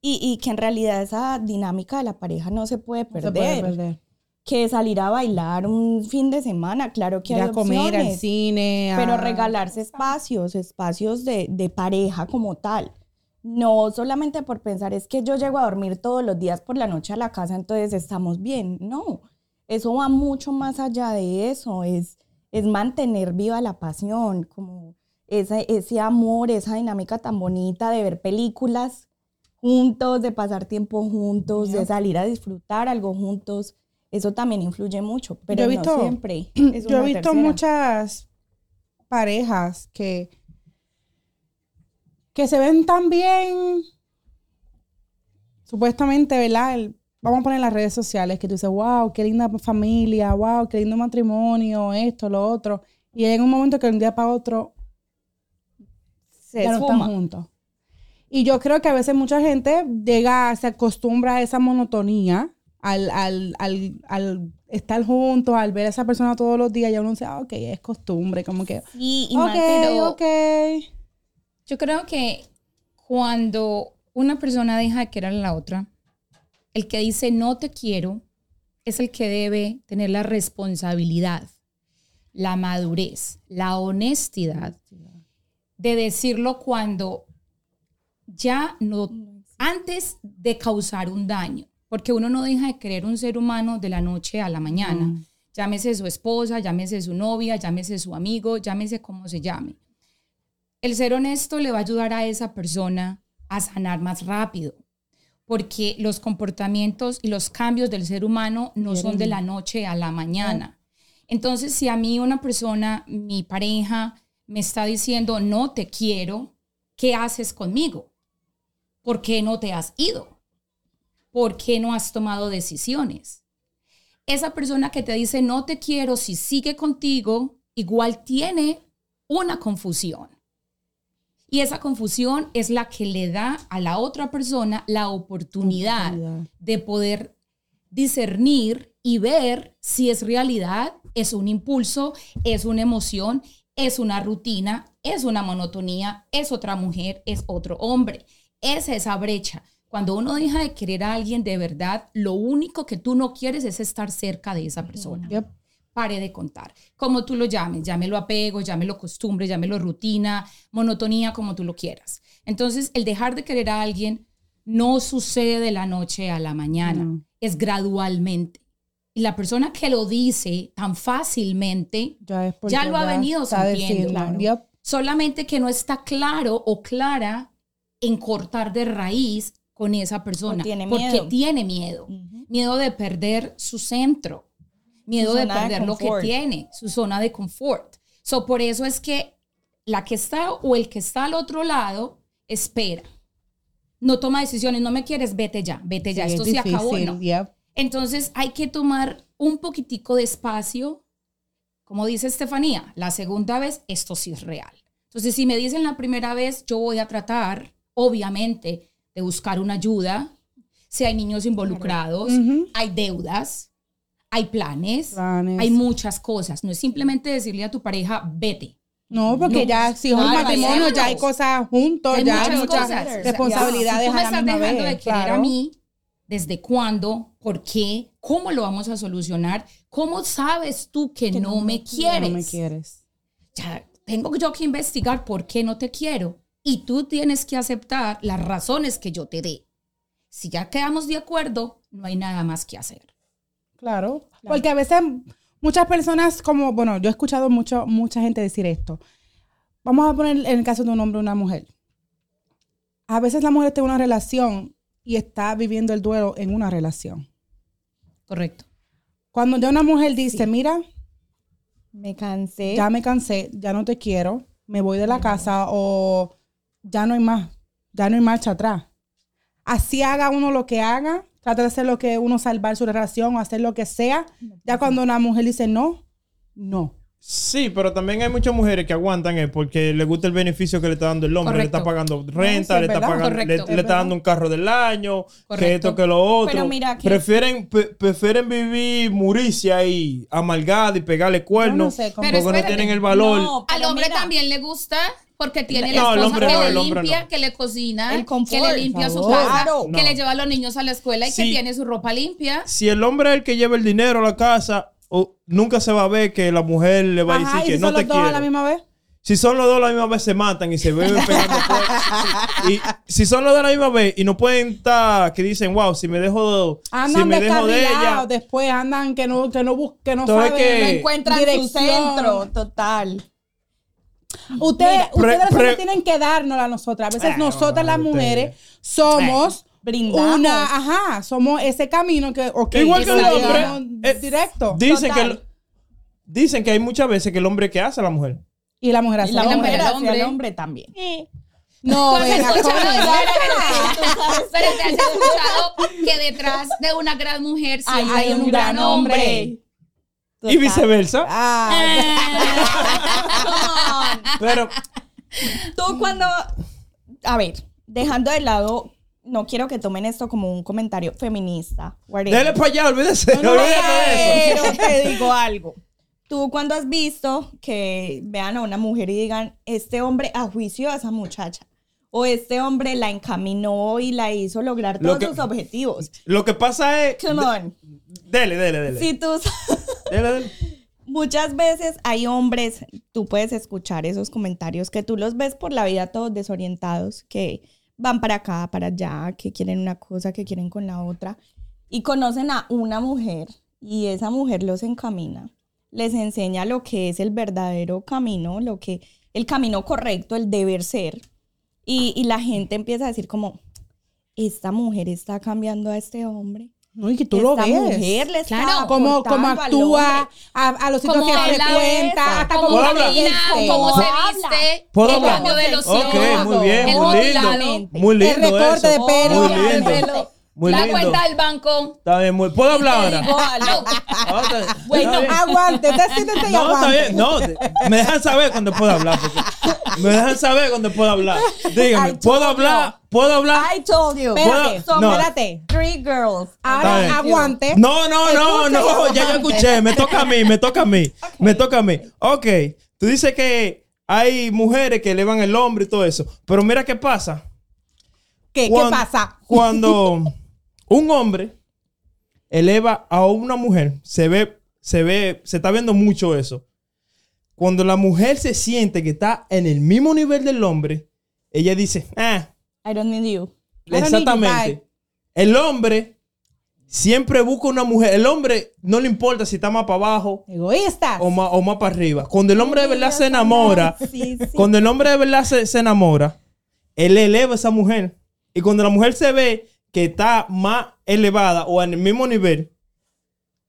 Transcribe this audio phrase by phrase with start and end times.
[0.01, 3.31] y, y que en realidad esa dinámica de la pareja no se puede No se
[3.31, 3.33] perder.
[3.33, 3.99] puede perder.
[4.45, 7.85] Que salir a bailar un fin de semana, claro que Ir hay a comer al
[7.87, 8.93] opciones, cine.
[8.93, 12.91] a- pero regalarse espacios, espacios de, de pareja como tal.
[13.41, 16.87] No solamente por pensar es que yo llego a dormir todos los días por la
[16.87, 18.77] noche a la casa, entonces estamos bien.
[18.81, 19.21] No,
[19.67, 21.83] eso va mucho más allá de eso.
[21.85, 22.17] Es,
[22.51, 24.95] es mantener viva la pasión, como
[25.27, 29.07] ese, ese amor, esa dinámica tan bonita de ver películas
[29.61, 33.75] juntos, de pasar tiempo juntos, de salir a disfrutar algo juntos.
[34.13, 36.51] Eso también influye mucho, pero Yo he visto- no siempre.
[36.55, 37.33] es Yo he visto tercera.
[37.33, 38.29] muchas
[39.07, 40.29] parejas que,
[42.33, 43.81] que se ven tan bien,
[45.63, 46.75] supuestamente, ¿verdad?
[46.75, 50.67] El- vamos a poner las redes sociales que tú dices, wow, qué linda familia, wow,
[50.67, 52.81] qué lindo matrimonio, esto, lo otro.
[53.13, 54.75] Y hay un momento que de un día para otro
[56.29, 57.47] Se ya no están juntos.
[58.29, 62.52] Y yo creo que a veces mucha gente llega, se acostumbra a esa monotonía,
[62.83, 66.99] al, al, al, al estar juntos, al ver a esa persona todos los días, ya
[66.99, 70.21] uno dice, ah, ok, es costumbre, como que, Sí, y ok, más, pero ok.
[71.65, 72.43] Yo creo que
[73.07, 75.87] cuando una persona deja de querer a la otra,
[76.73, 78.21] el que dice no te quiero
[78.83, 81.49] es el que debe tener la responsabilidad,
[82.33, 84.77] la madurez, la honestidad
[85.77, 87.27] de decirlo cuando
[88.25, 89.09] ya no,
[89.57, 93.87] antes de causar un daño, porque uno no deja de querer un ser humano de
[93.87, 95.05] la noche a la mañana.
[95.05, 95.25] Mm.
[95.53, 99.77] Llámese su esposa, llámese su novia, llámese su amigo, llámese como se llame.
[100.81, 104.73] El ser honesto le va a ayudar a esa persona a sanar más rápido,
[105.45, 109.93] porque los comportamientos y los cambios del ser humano no son de la noche a
[109.93, 110.79] la mañana.
[111.27, 114.15] Entonces, si a mí una persona, mi pareja,
[114.47, 116.55] me está diciendo, no te quiero,
[116.95, 118.11] ¿qué haces conmigo?
[119.03, 120.32] ¿Por qué no te has ido?
[121.33, 123.43] ¿Por qué no has tomado decisiones?
[124.27, 128.79] Esa persona que te dice, no te quiero, si sigue contigo, igual tiene
[129.27, 130.29] una confusión.
[131.49, 136.47] Y esa confusión es la que le da a la otra persona la oportunidad Oportunidad.
[136.59, 137.37] de poder
[137.89, 142.13] discernir y ver si es realidad, es un impulso,
[142.43, 143.41] es una emoción,
[143.75, 148.27] es una rutina, es una monotonía, es otra mujer, es otro hombre.
[148.61, 149.63] Es esa brecha.
[149.93, 153.63] Cuando uno deja de querer a alguien de verdad, lo único que tú no quieres
[153.63, 155.45] es estar cerca de esa persona Yep.
[155.93, 156.73] pare de contar.
[156.95, 162.23] Como tú lo llames, llámelo apego, llámelo costumbre, llámelo rutina, monotonía, como tú lo quieras.
[162.43, 164.25] Entonces, el dejar de querer a alguien
[164.65, 167.21] no sucede de la noche a la mañana, No.
[167.39, 168.61] es gradualmente.
[169.13, 174.09] Y la persona que lo dice tan fácilmente, Ya, es Ya lo ha venido sintiendo,
[174.09, 174.39] claro.
[174.39, 174.59] yep.
[174.81, 177.51] solamente que no está claro o clara
[178.01, 180.61] en cortar de raíz con esa persona.
[180.61, 181.27] O tiene porque miedo.
[181.27, 182.07] tiene miedo.
[182.47, 184.51] Miedo de perder su centro.
[185.05, 187.97] Miedo de perder lo que tiene, su zona de confort.
[188.21, 189.37] So, por eso es que
[189.85, 193.03] la que está o el que está al otro lado espera.
[193.99, 196.97] No toma decisiones, no me quieres, vete ya, vete ya, Sí, esto es se acabó.
[196.97, 197.19] No.
[197.75, 201.05] Entonces hay que tomar un poquitico de espacio.
[201.83, 204.71] Como dice Estefanía, la segunda vez esto sí es real.
[205.13, 209.75] Entonces, si me dicen la primera vez, yo voy a tratar, obviamente, de buscar una
[209.75, 210.31] ayuda.
[210.87, 212.31] Si hay niños involucrados,
[212.73, 213.71] hay deudas,
[214.29, 215.59] hay planes, Planes.
[215.59, 216.63] hay muchas cosas.
[216.63, 218.77] No es simplemente decirle a tu pareja, vete.
[219.09, 222.57] No, porque No, ya, si es un matrimonio, ya hay cosas juntos, Hay ya hay
[222.57, 223.23] muchas cosas.
[223.23, 225.33] responsabilidades Si tú me a la estás dejando vez, de querer claro.
[225.35, 225.71] a mí,
[226.27, 227.35] ¿desde cuándo?
[227.39, 228.11] ¿Por qué?
[228.19, 229.67] ¿Cómo lo vamos a solucionar?
[229.89, 232.29] ¿Cómo sabes tú que, no, me quieres?
[232.29, 233.03] no me quieres.
[233.55, 236.42] Ya tengo yo que investigar por qué no te quiero.
[236.63, 239.67] Y tú tienes que aceptar las razones que yo te dé.
[240.29, 243.05] Si ya quedamos de acuerdo, no hay nada más que hacer.
[243.75, 244.29] Claro.
[244.43, 245.01] Porque a veces
[245.61, 248.99] muchas personas, como, bueno, yo he escuchado mucho, mucha gente decir esto.
[249.83, 251.67] Vamos a poner en el caso de un hombre o una mujer.
[253.07, 257.27] A veces la mujer tiene una relación y está viviendo el duelo en una relación.
[258.25, 258.65] Correcto.
[259.31, 260.79] Cuando ya una mujer dice, mira,
[261.91, 262.75] Me cansé.
[262.75, 266.37] ya me cansé, ya no te quiero, me voy de la casa o
[266.83, 267.49] ya no hay más,
[267.91, 268.83] ya no hay marcha atrás.
[269.65, 273.35] Así haga uno lo que haga, trata de hacer lo que uno salvar su relación
[273.35, 274.25] o hacer lo que sea.
[274.65, 276.05] Ya cuando una mujer dice no,
[276.53, 276.95] no.
[277.25, 280.87] Sí, pero también hay muchas mujeres que aguantan eh, porque le gusta el beneficio que
[280.87, 281.57] le está dando el hombre.
[281.57, 283.65] Le está pagando No, renta, sí, le, es está pagando, le, Correcto.
[283.67, 285.25] le Es está dando un carro del año,
[285.57, 286.51] que esto, que lo otro.
[286.53, 292.33] Pero mira que- Prefieren, prefieren vivir muricia y amalgada y pegarle cuernos no sé porque
[292.33, 293.39] no tienen el valor.
[293.39, 294.97] No, Al hombre mira, también le gusta
[295.43, 297.27] porque tiene No, la esposa hombre que no, le limpia, no.
[297.27, 300.77] que le cocina, confort, que le limpia su casa, que le lleva a los niños
[300.77, 302.63] a la escuela y que tiene su ropa limpia.
[302.65, 304.91] Si el hombre es el que lleva el dinero a la casa,
[305.45, 307.75] nunca se va a ver que la mujer le va a decir Ajá, ¿y que
[307.75, 308.81] si no son te los dos a la misma vez?
[309.25, 311.83] Si son los dos a la misma vez se matan y se beben pegando fuego.
[312.69, 315.73] Y si son los dos a la misma vez y no pueden estar que dicen,
[315.73, 318.25] wow, si me dejo, Andan si me dejo de ella.
[318.27, 320.53] después andan que no, que no, que no saben.
[320.55, 323.23] que- no encuentran su centro, total.
[324.59, 327.13] Ustedes, Mira, ustedes pre- los hombres pre- tienen que dárnosla a nosotras.
[327.13, 330.35] A veces nosotras las mujeres somos Brindamos.
[330.39, 334.75] una, ajá, somos ese camino que, Igual que el hombre, eh, directo.
[334.77, 335.43] Dicen que, Total.
[336.25, 338.39] dicen que hay muchas veces que el hombre que hace a la mujer.
[338.79, 340.51] y la mujer Y hace la lo mujer mujer el hombre.
[340.51, 340.93] también.
[341.81, 342.91] No, ¿Tú has escuchado, coño.
[342.91, 345.75] espérate, espérate, has escuchado
[346.05, 349.59] que detrás de una gran mujer Hay, siempre hay un gran hombre?
[350.43, 351.25] Y viceversa.
[351.27, 351.71] Ah,
[354.39, 354.69] Pero
[355.75, 356.25] Tú cuando,
[357.23, 357.53] a ver,
[357.87, 361.97] dejando de lado, no quiero que tomen esto como un comentario feminista.
[362.07, 363.37] déle para allá, olvídese.
[363.41, 364.63] no, olvídate de eso.
[364.77, 365.75] Pero te digo algo.
[366.27, 370.89] Tú cuando has visto que vean a una mujer y digan, este hombre a juicio
[370.91, 371.65] a esa muchacha,
[372.11, 376.11] o este hombre la encaminó y la hizo lograr Lo todos que- sus objetivos.
[376.25, 377.17] Lo que pasa es.
[377.23, 377.75] Come on.
[378.25, 378.99] Dele, dele, dele.
[378.99, 379.27] Si tú.
[381.05, 385.85] Muchas veces hay hombres, tú puedes escuchar esos comentarios que tú los ves por la
[385.85, 387.63] vida todos desorientados, que
[387.97, 391.37] van para acá, para allá, que quieren una cosa, que quieren con la otra,
[391.89, 393.47] y conocen a una mujer
[393.81, 395.51] y esa mujer los encamina,
[395.91, 399.01] les enseña lo que es el verdadero camino, lo que,
[399.33, 401.21] el camino correcto, el deber ser,
[401.85, 403.59] y, y la gente empieza a decir como,
[404.35, 406.72] esta mujer está cambiando a este hombre.
[406.95, 407.73] No, y que tú lo esta ves.
[407.73, 408.87] mujer le está Claro.
[408.87, 412.77] Cómo al actúa, a, a los sitios que frecuenta, hasta cómo cómo
[413.67, 414.49] cómo se Habla.
[414.49, 415.33] viste, ¿Puedo el hablar?
[415.35, 417.89] cambio de los Ok, ojos, muy bien, el muy lindo.
[417.99, 418.87] Muy lindo El recorte eso.
[418.87, 419.41] de pelo.
[419.41, 420.31] Muy el lindo.
[420.55, 420.91] Muy la lindo.
[420.99, 421.95] cuenta del banco.
[421.97, 423.21] Está bien, muy- ¿Puedo hablar ahora?
[424.25, 427.15] Ah, está- está Bueno, aguante, y No, está bien.
[427.17, 427.39] No,
[427.89, 429.19] me dejan saber cuando pueda hablar.
[429.19, 431.39] porque- me dejan saber cuando pueda hablar.
[431.75, 432.99] Dígame, I ¿puedo told hablar?
[433.09, 433.63] ¿Puedo hablar?
[433.75, 434.35] I told you.
[434.35, 435.11] Espérate, Puedo- no.
[435.13, 435.63] espérate.
[435.67, 436.49] Three girls.
[436.51, 437.73] Está Ahora aguante.
[437.75, 441.11] No, no, no, no, ya yo escuché, me toca a mí, me toca a mí,
[441.39, 441.99] me toca a mí.
[442.19, 442.45] Ok,
[442.97, 446.95] tú dices que hay mujeres que elevan el hombre y todo eso, pero mira qué
[446.95, 447.43] pasa.
[448.51, 449.37] ¿Qué, ¿Qué pasa?
[449.47, 450.23] Cuando
[450.89, 451.57] un hombre
[452.49, 456.65] eleva a una mujer, se ve, se ve, se está viendo mucho eso.
[457.55, 461.07] Cuando la mujer se siente que está en el mismo nivel del hombre,
[461.51, 462.49] ella dice, ah,
[462.85, 463.43] I don't need you.
[463.85, 464.83] I don't need you, Exactamente.
[465.35, 466.19] El hombre
[466.85, 468.13] siempre busca una mujer.
[468.13, 471.17] El hombre no le importa si está más para abajo Egoístas.
[471.21, 472.25] o más, o más para arriba.
[472.27, 474.47] Cuando el hombre de verdad se enamora, Sí, sí.
[474.53, 476.39] cuando el hombre de verdad se, se enamora,
[476.95, 478.17] él eleva a esa mujer.
[478.53, 482.73] Y cuando la mujer se ve que está más elevada o en el mismo nivel,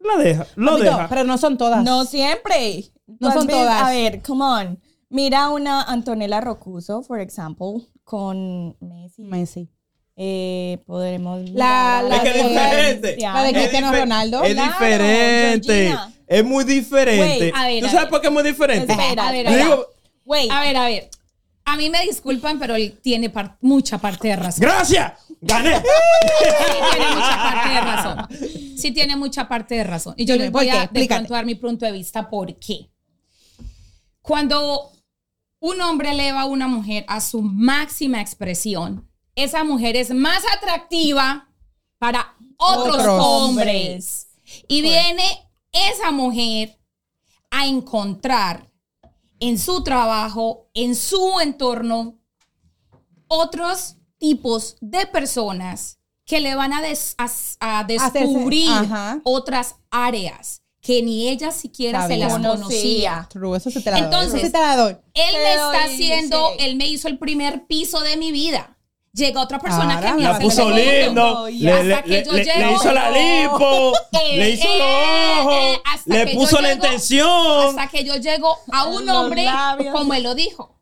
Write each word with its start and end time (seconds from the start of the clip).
la 0.00 0.16
deja, 0.16 0.46
lo 0.56 0.76
deja. 0.78 1.08
Pero 1.08 1.22
no 1.24 1.38
son 1.38 1.56
todas. 1.56 1.84
No 1.84 2.04
siempre. 2.04 2.84
No 3.20 3.30
son 3.32 3.46
todas. 3.46 3.82
A 3.82 3.90
ver, 3.90 4.20
come 4.22 4.44
on. 4.44 4.80
Mira 5.10 5.50
una 5.50 5.82
Antonella 5.82 6.40
Rocuso, 6.40 7.02
por 7.02 7.20
ejemplo, 7.20 7.80
con 8.02 8.76
Messi. 8.80 9.22
Messi. 9.22 9.68
Eh, 10.16 10.78
podremos 10.86 11.48
La- 11.50 12.02
la 12.08 12.16
es 12.16 12.22
que 12.22 12.28
es 12.28 12.34
de- 12.42 12.48
diferente. 12.48 13.16
la 13.20 13.42
de 13.42 13.48
Es 13.50 13.54
Cristiano 13.54 13.88
dife- 13.92 14.00
Ronaldo. 14.00 14.42
Es 14.44 14.54
Claro, 14.54 14.72
diferente. 14.72 15.72
Georgina. 15.88 16.12
Es 16.26 16.44
muy 16.44 16.64
diferente. 16.64 17.38
Wait, 17.44 17.54
a 17.54 17.66
ver, 17.66 17.80
¿Tú 17.80 17.86
a 17.86 17.90
sabes 17.90 18.02
ver. 18.04 18.10
por 18.10 18.20
qué 18.20 18.26
es 18.28 18.32
muy 18.32 18.42
diferente? 18.42 18.92
Espera, 18.92 19.28
A 19.28 19.32
ver, 19.32 19.46
a 19.46 19.50
ver. 19.50 19.62
digo, 19.64 19.86
Wait. 20.24 20.50
A 20.50 20.60
ver, 20.60 20.76
a 20.76 20.84
ver. 20.86 21.10
A 21.66 21.76
mí 21.76 21.88
me 21.90 22.02
disculpan, 22.02 22.58
pero 22.58 22.74
él 22.76 22.98
tiene 23.02 23.30
par- 23.30 23.56
mucha 23.62 23.98
parte 23.98 24.28
de 24.28 24.36
razón. 24.36 24.60
gracias, 24.60 25.12
gané. 25.40 25.76
Sí 25.80 26.90
tiene 26.92 27.14
mucha 27.14 27.36
parte 27.42 27.68
de 27.68 27.80
razón. 27.80 28.28
Sí 28.78 28.90
tiene 28.92 29.16
mucha 29.16 29.48
parte 29.48 29.74
de 29.76 29.84
razón. 29.84 30.14
Y 30.16 30.24
yo 30.26 30.34
Dime, 30.34 30.44
les 30.44 30.52
voy 30.52 30.68
a 30.68 30.86
de 30.86 31.06
pronto 31.06 31.32
dar 31.34 31.46
mi 31.46 31.54
punto 31.54 31.86
de 31.86 31.92
vista 31.92 32.28
por 32.28 32.54
qué. 32.58 32.90
Cuando 34.20 34.92
un 35.60 35.80
hombre 35.80 36.10
eleva 36.10 36.42
a 36.42 36.46
una 36.46 36.68
mujer 36.68 37.04
a 37.08 37.20
su 37.20 37.42
máxima 37.42 38.20
expresión, 38.20 39.08
esa 39.34 39.64
mujer 39.64 39.96
es 39.96 40.10
más 40.14 40.42
atractiva 40.56 41.48
para 41.98 42.34
otros, 42.56 42.98
Otros 42.98 43.20
hombres. 43.26 44.28
Y 44.68 44.82
viene 44.82 45.24
esa 45.72 46.10
mujer 46.10 46.78
a 47.50 47.66
encontrar 47.66 48.70
en 49.40 49.58
su 49.58 49.82
trabajo, 49.82 50.68
en 50.74 50.94
su 50.94 51.40
entorno, 51.40 52.18
otros 53.28 53.96
tipos 54.18 54.76
de 54.80 55.06
personas 55.06 55.98
que 56.24 56.40
le 56.40 56.54
van 56.54 56.72
a, 56.72 56.80
des- 56.80 57.14
a, 57.18 57.28
a 57.80 57.84
descubrir 57.84 58.70
otras 59.24 59.76
áreas 59.90 60.62
que 60.80 61.02
ni 61.02 61.28
ella 61.28 61.50
siquiera 61.50 62.06
se 62.06 62.16
las 62.18 62.32
Conocía. 62.34 63.26
True, 63.30 63.56
eso 63.56 63.70
sí 63.70 63.82
te 63.82 63.90
la 63.90 63.96
doy. 63.98 64.04
Entonces- 64.04 64.34
eso 64.34 64.46
sí 64.46 64.52
te 64.52 64.60
la 64.60 64.76
doy. 64.76 64.92
Él 65.14 65.32
Te 65.32 65.38
me 65.38 65.52
está 65.54 65.84
haciendo, 65.84 66.50
sí. 66.50 66.56
él 66.64 66.76
me 66.76 66.86
hizo 66.88 67.08
el 67.08 67.18
primer 67.18 67.66
piso 67.66 68.00
de 68.00 68.16
mi 68.16 68.32
vida. 68.32 68.73
Llega 69.14 69.40
otra 69.42 69.60
persona 69.60 69.94
Ahora 69.94 70.08
que 70.10 70.14
me 70.16 70.22
la 70.24 70.30
hace 70.32 70.42
puso 70.42 70.70
lindo, 70.70 71.46
le, 71.48 71.72
hasta 71.72 71.84
le- 71.84 72.02
que 72.02 72.08
le- 72.10 72.24
yo 72.24 72.32
le- 72.32 72.44
llego- 72.44 72.58
le 72.66 72.72
hizo 72.74 72.92
la 72.92 73.10
lipo, 73.10 73.92
Eh, 74.12 74.36
le 74.38 74.50
hizo 74.50 74.66
eh, 74.66 74.78
los 74.78 75.46
ojos, 75.46 75.64
eh, 75.64 75.80
le 76.06 76.34
puso 76.34 76.60
la 76.60 76.68
llego- 76.70 76.84
intención. 76.84 77.68
Hasta 77.78 77.86
que 77.88 78.04
yo 78.04 78.16
llego 78.16 78.56
a 78.72 78.84
un 78.86 79.06
Los 79.06 79.16
hombre, 79.16 79.44
labios. 79.44 79.94
como 79.94 80.14
él 80.14 80.24
lo 80.24 80.34
dijo, 80.34 80.80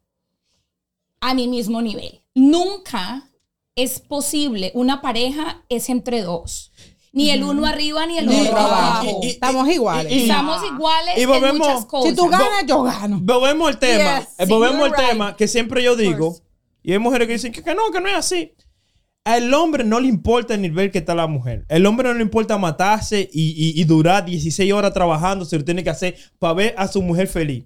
a 1.21 1.35
mi 1.35 1.47
mismo 1.47 1.83
nivel. 1.83 2.23
Nunca 2.35 3.29
es 3.77 4.01
posible, 4.01 4.73
una 4.75 5.03
pareja 5.03 5.63
es 5.69 5.91
entre 5.91 6.23
dos. 6.23 6.73
Ni 7.13 7.29
el 7.31 7.45
uno 7.45 7.67
arriba 7.67 8.07
ni 8.07 8.17
el 8.17 8.29
otro 8.31 8.57
abajo. 8.57 9.21
y- 9.23 9.27
y- 9.27 9.31
Estamos 9.33 9.69
iguales. 9.69 10.11
y- 10.11 10.23
Estamos 10.23 10.65
iguales 10.65 11.19
y 11.19 11.27
volvemos- 11.27 11.51
en 11.51 11.59
muchas 11.75 11.85
cosas. 11.85 12.09
si 12.11 12.17
tú 12.17 12.29
ganas, 12.29 12.65
yo 12.67 12.83
gano. 12.83 13.19
Volvemos 13.21 13.69
al 13.69 13.79
tema. 13.79 14.21
Yes, 14.21 14.29
eh, 14.39 14.47
volvemos 14.47 14.85
al 14.87 14.93
right. 14.97 15.09
tema 15.11 15.37
que 15.37 15.47
siempre 15.49 15.83
yo 15.83 15.95
digo. 15.97 16.35
Y 16.83 16.93
hay 16.93 16.99
mujeres 16.99 17.27
que 17.29 17.35
dicen 17.35 17.53
que, 17.53 17.63
que 17.63 17.75
no, 17.75 17.91
que 17.93 18.01
no 18.01 18.09
es 18.09 18.15
así. 18.17 18.55
Al 19.25 19.55
hombre 19.55 19.85
no 19.85 20.01
le 20.01 20.09
importa 20.09 20.55
el 20.55 20.63
nivel 20.63 20.91
que 20.91 20.99
está 20.99 21.15
la 21.15 21.29
mujer. 21.29 21.65
El 21.69 21.87
hombre 21.87 22.09
no 22.09 22.15
le 22.15 22.23
importa 22.23 22.59
matarse 22.59 23.31
y, 23.33 23.51
y- 23.51 23.81
y 23.81 23.85
durar 23.85 24.25
16 24.25 24.73
horas 24.73 24.93
trabajando 24.93 25.45
si 25.45 25.57
lo 25.57 25.65
tiene 25.65 25.85
que 25.85 25.91
hacer 25.91 26.17
para 26.41 26.55
ver 26.55 26.75
a 26.77 26.89
su 26.89 27.01
mujer 27.03 27.29
feliz. 27.29 27.65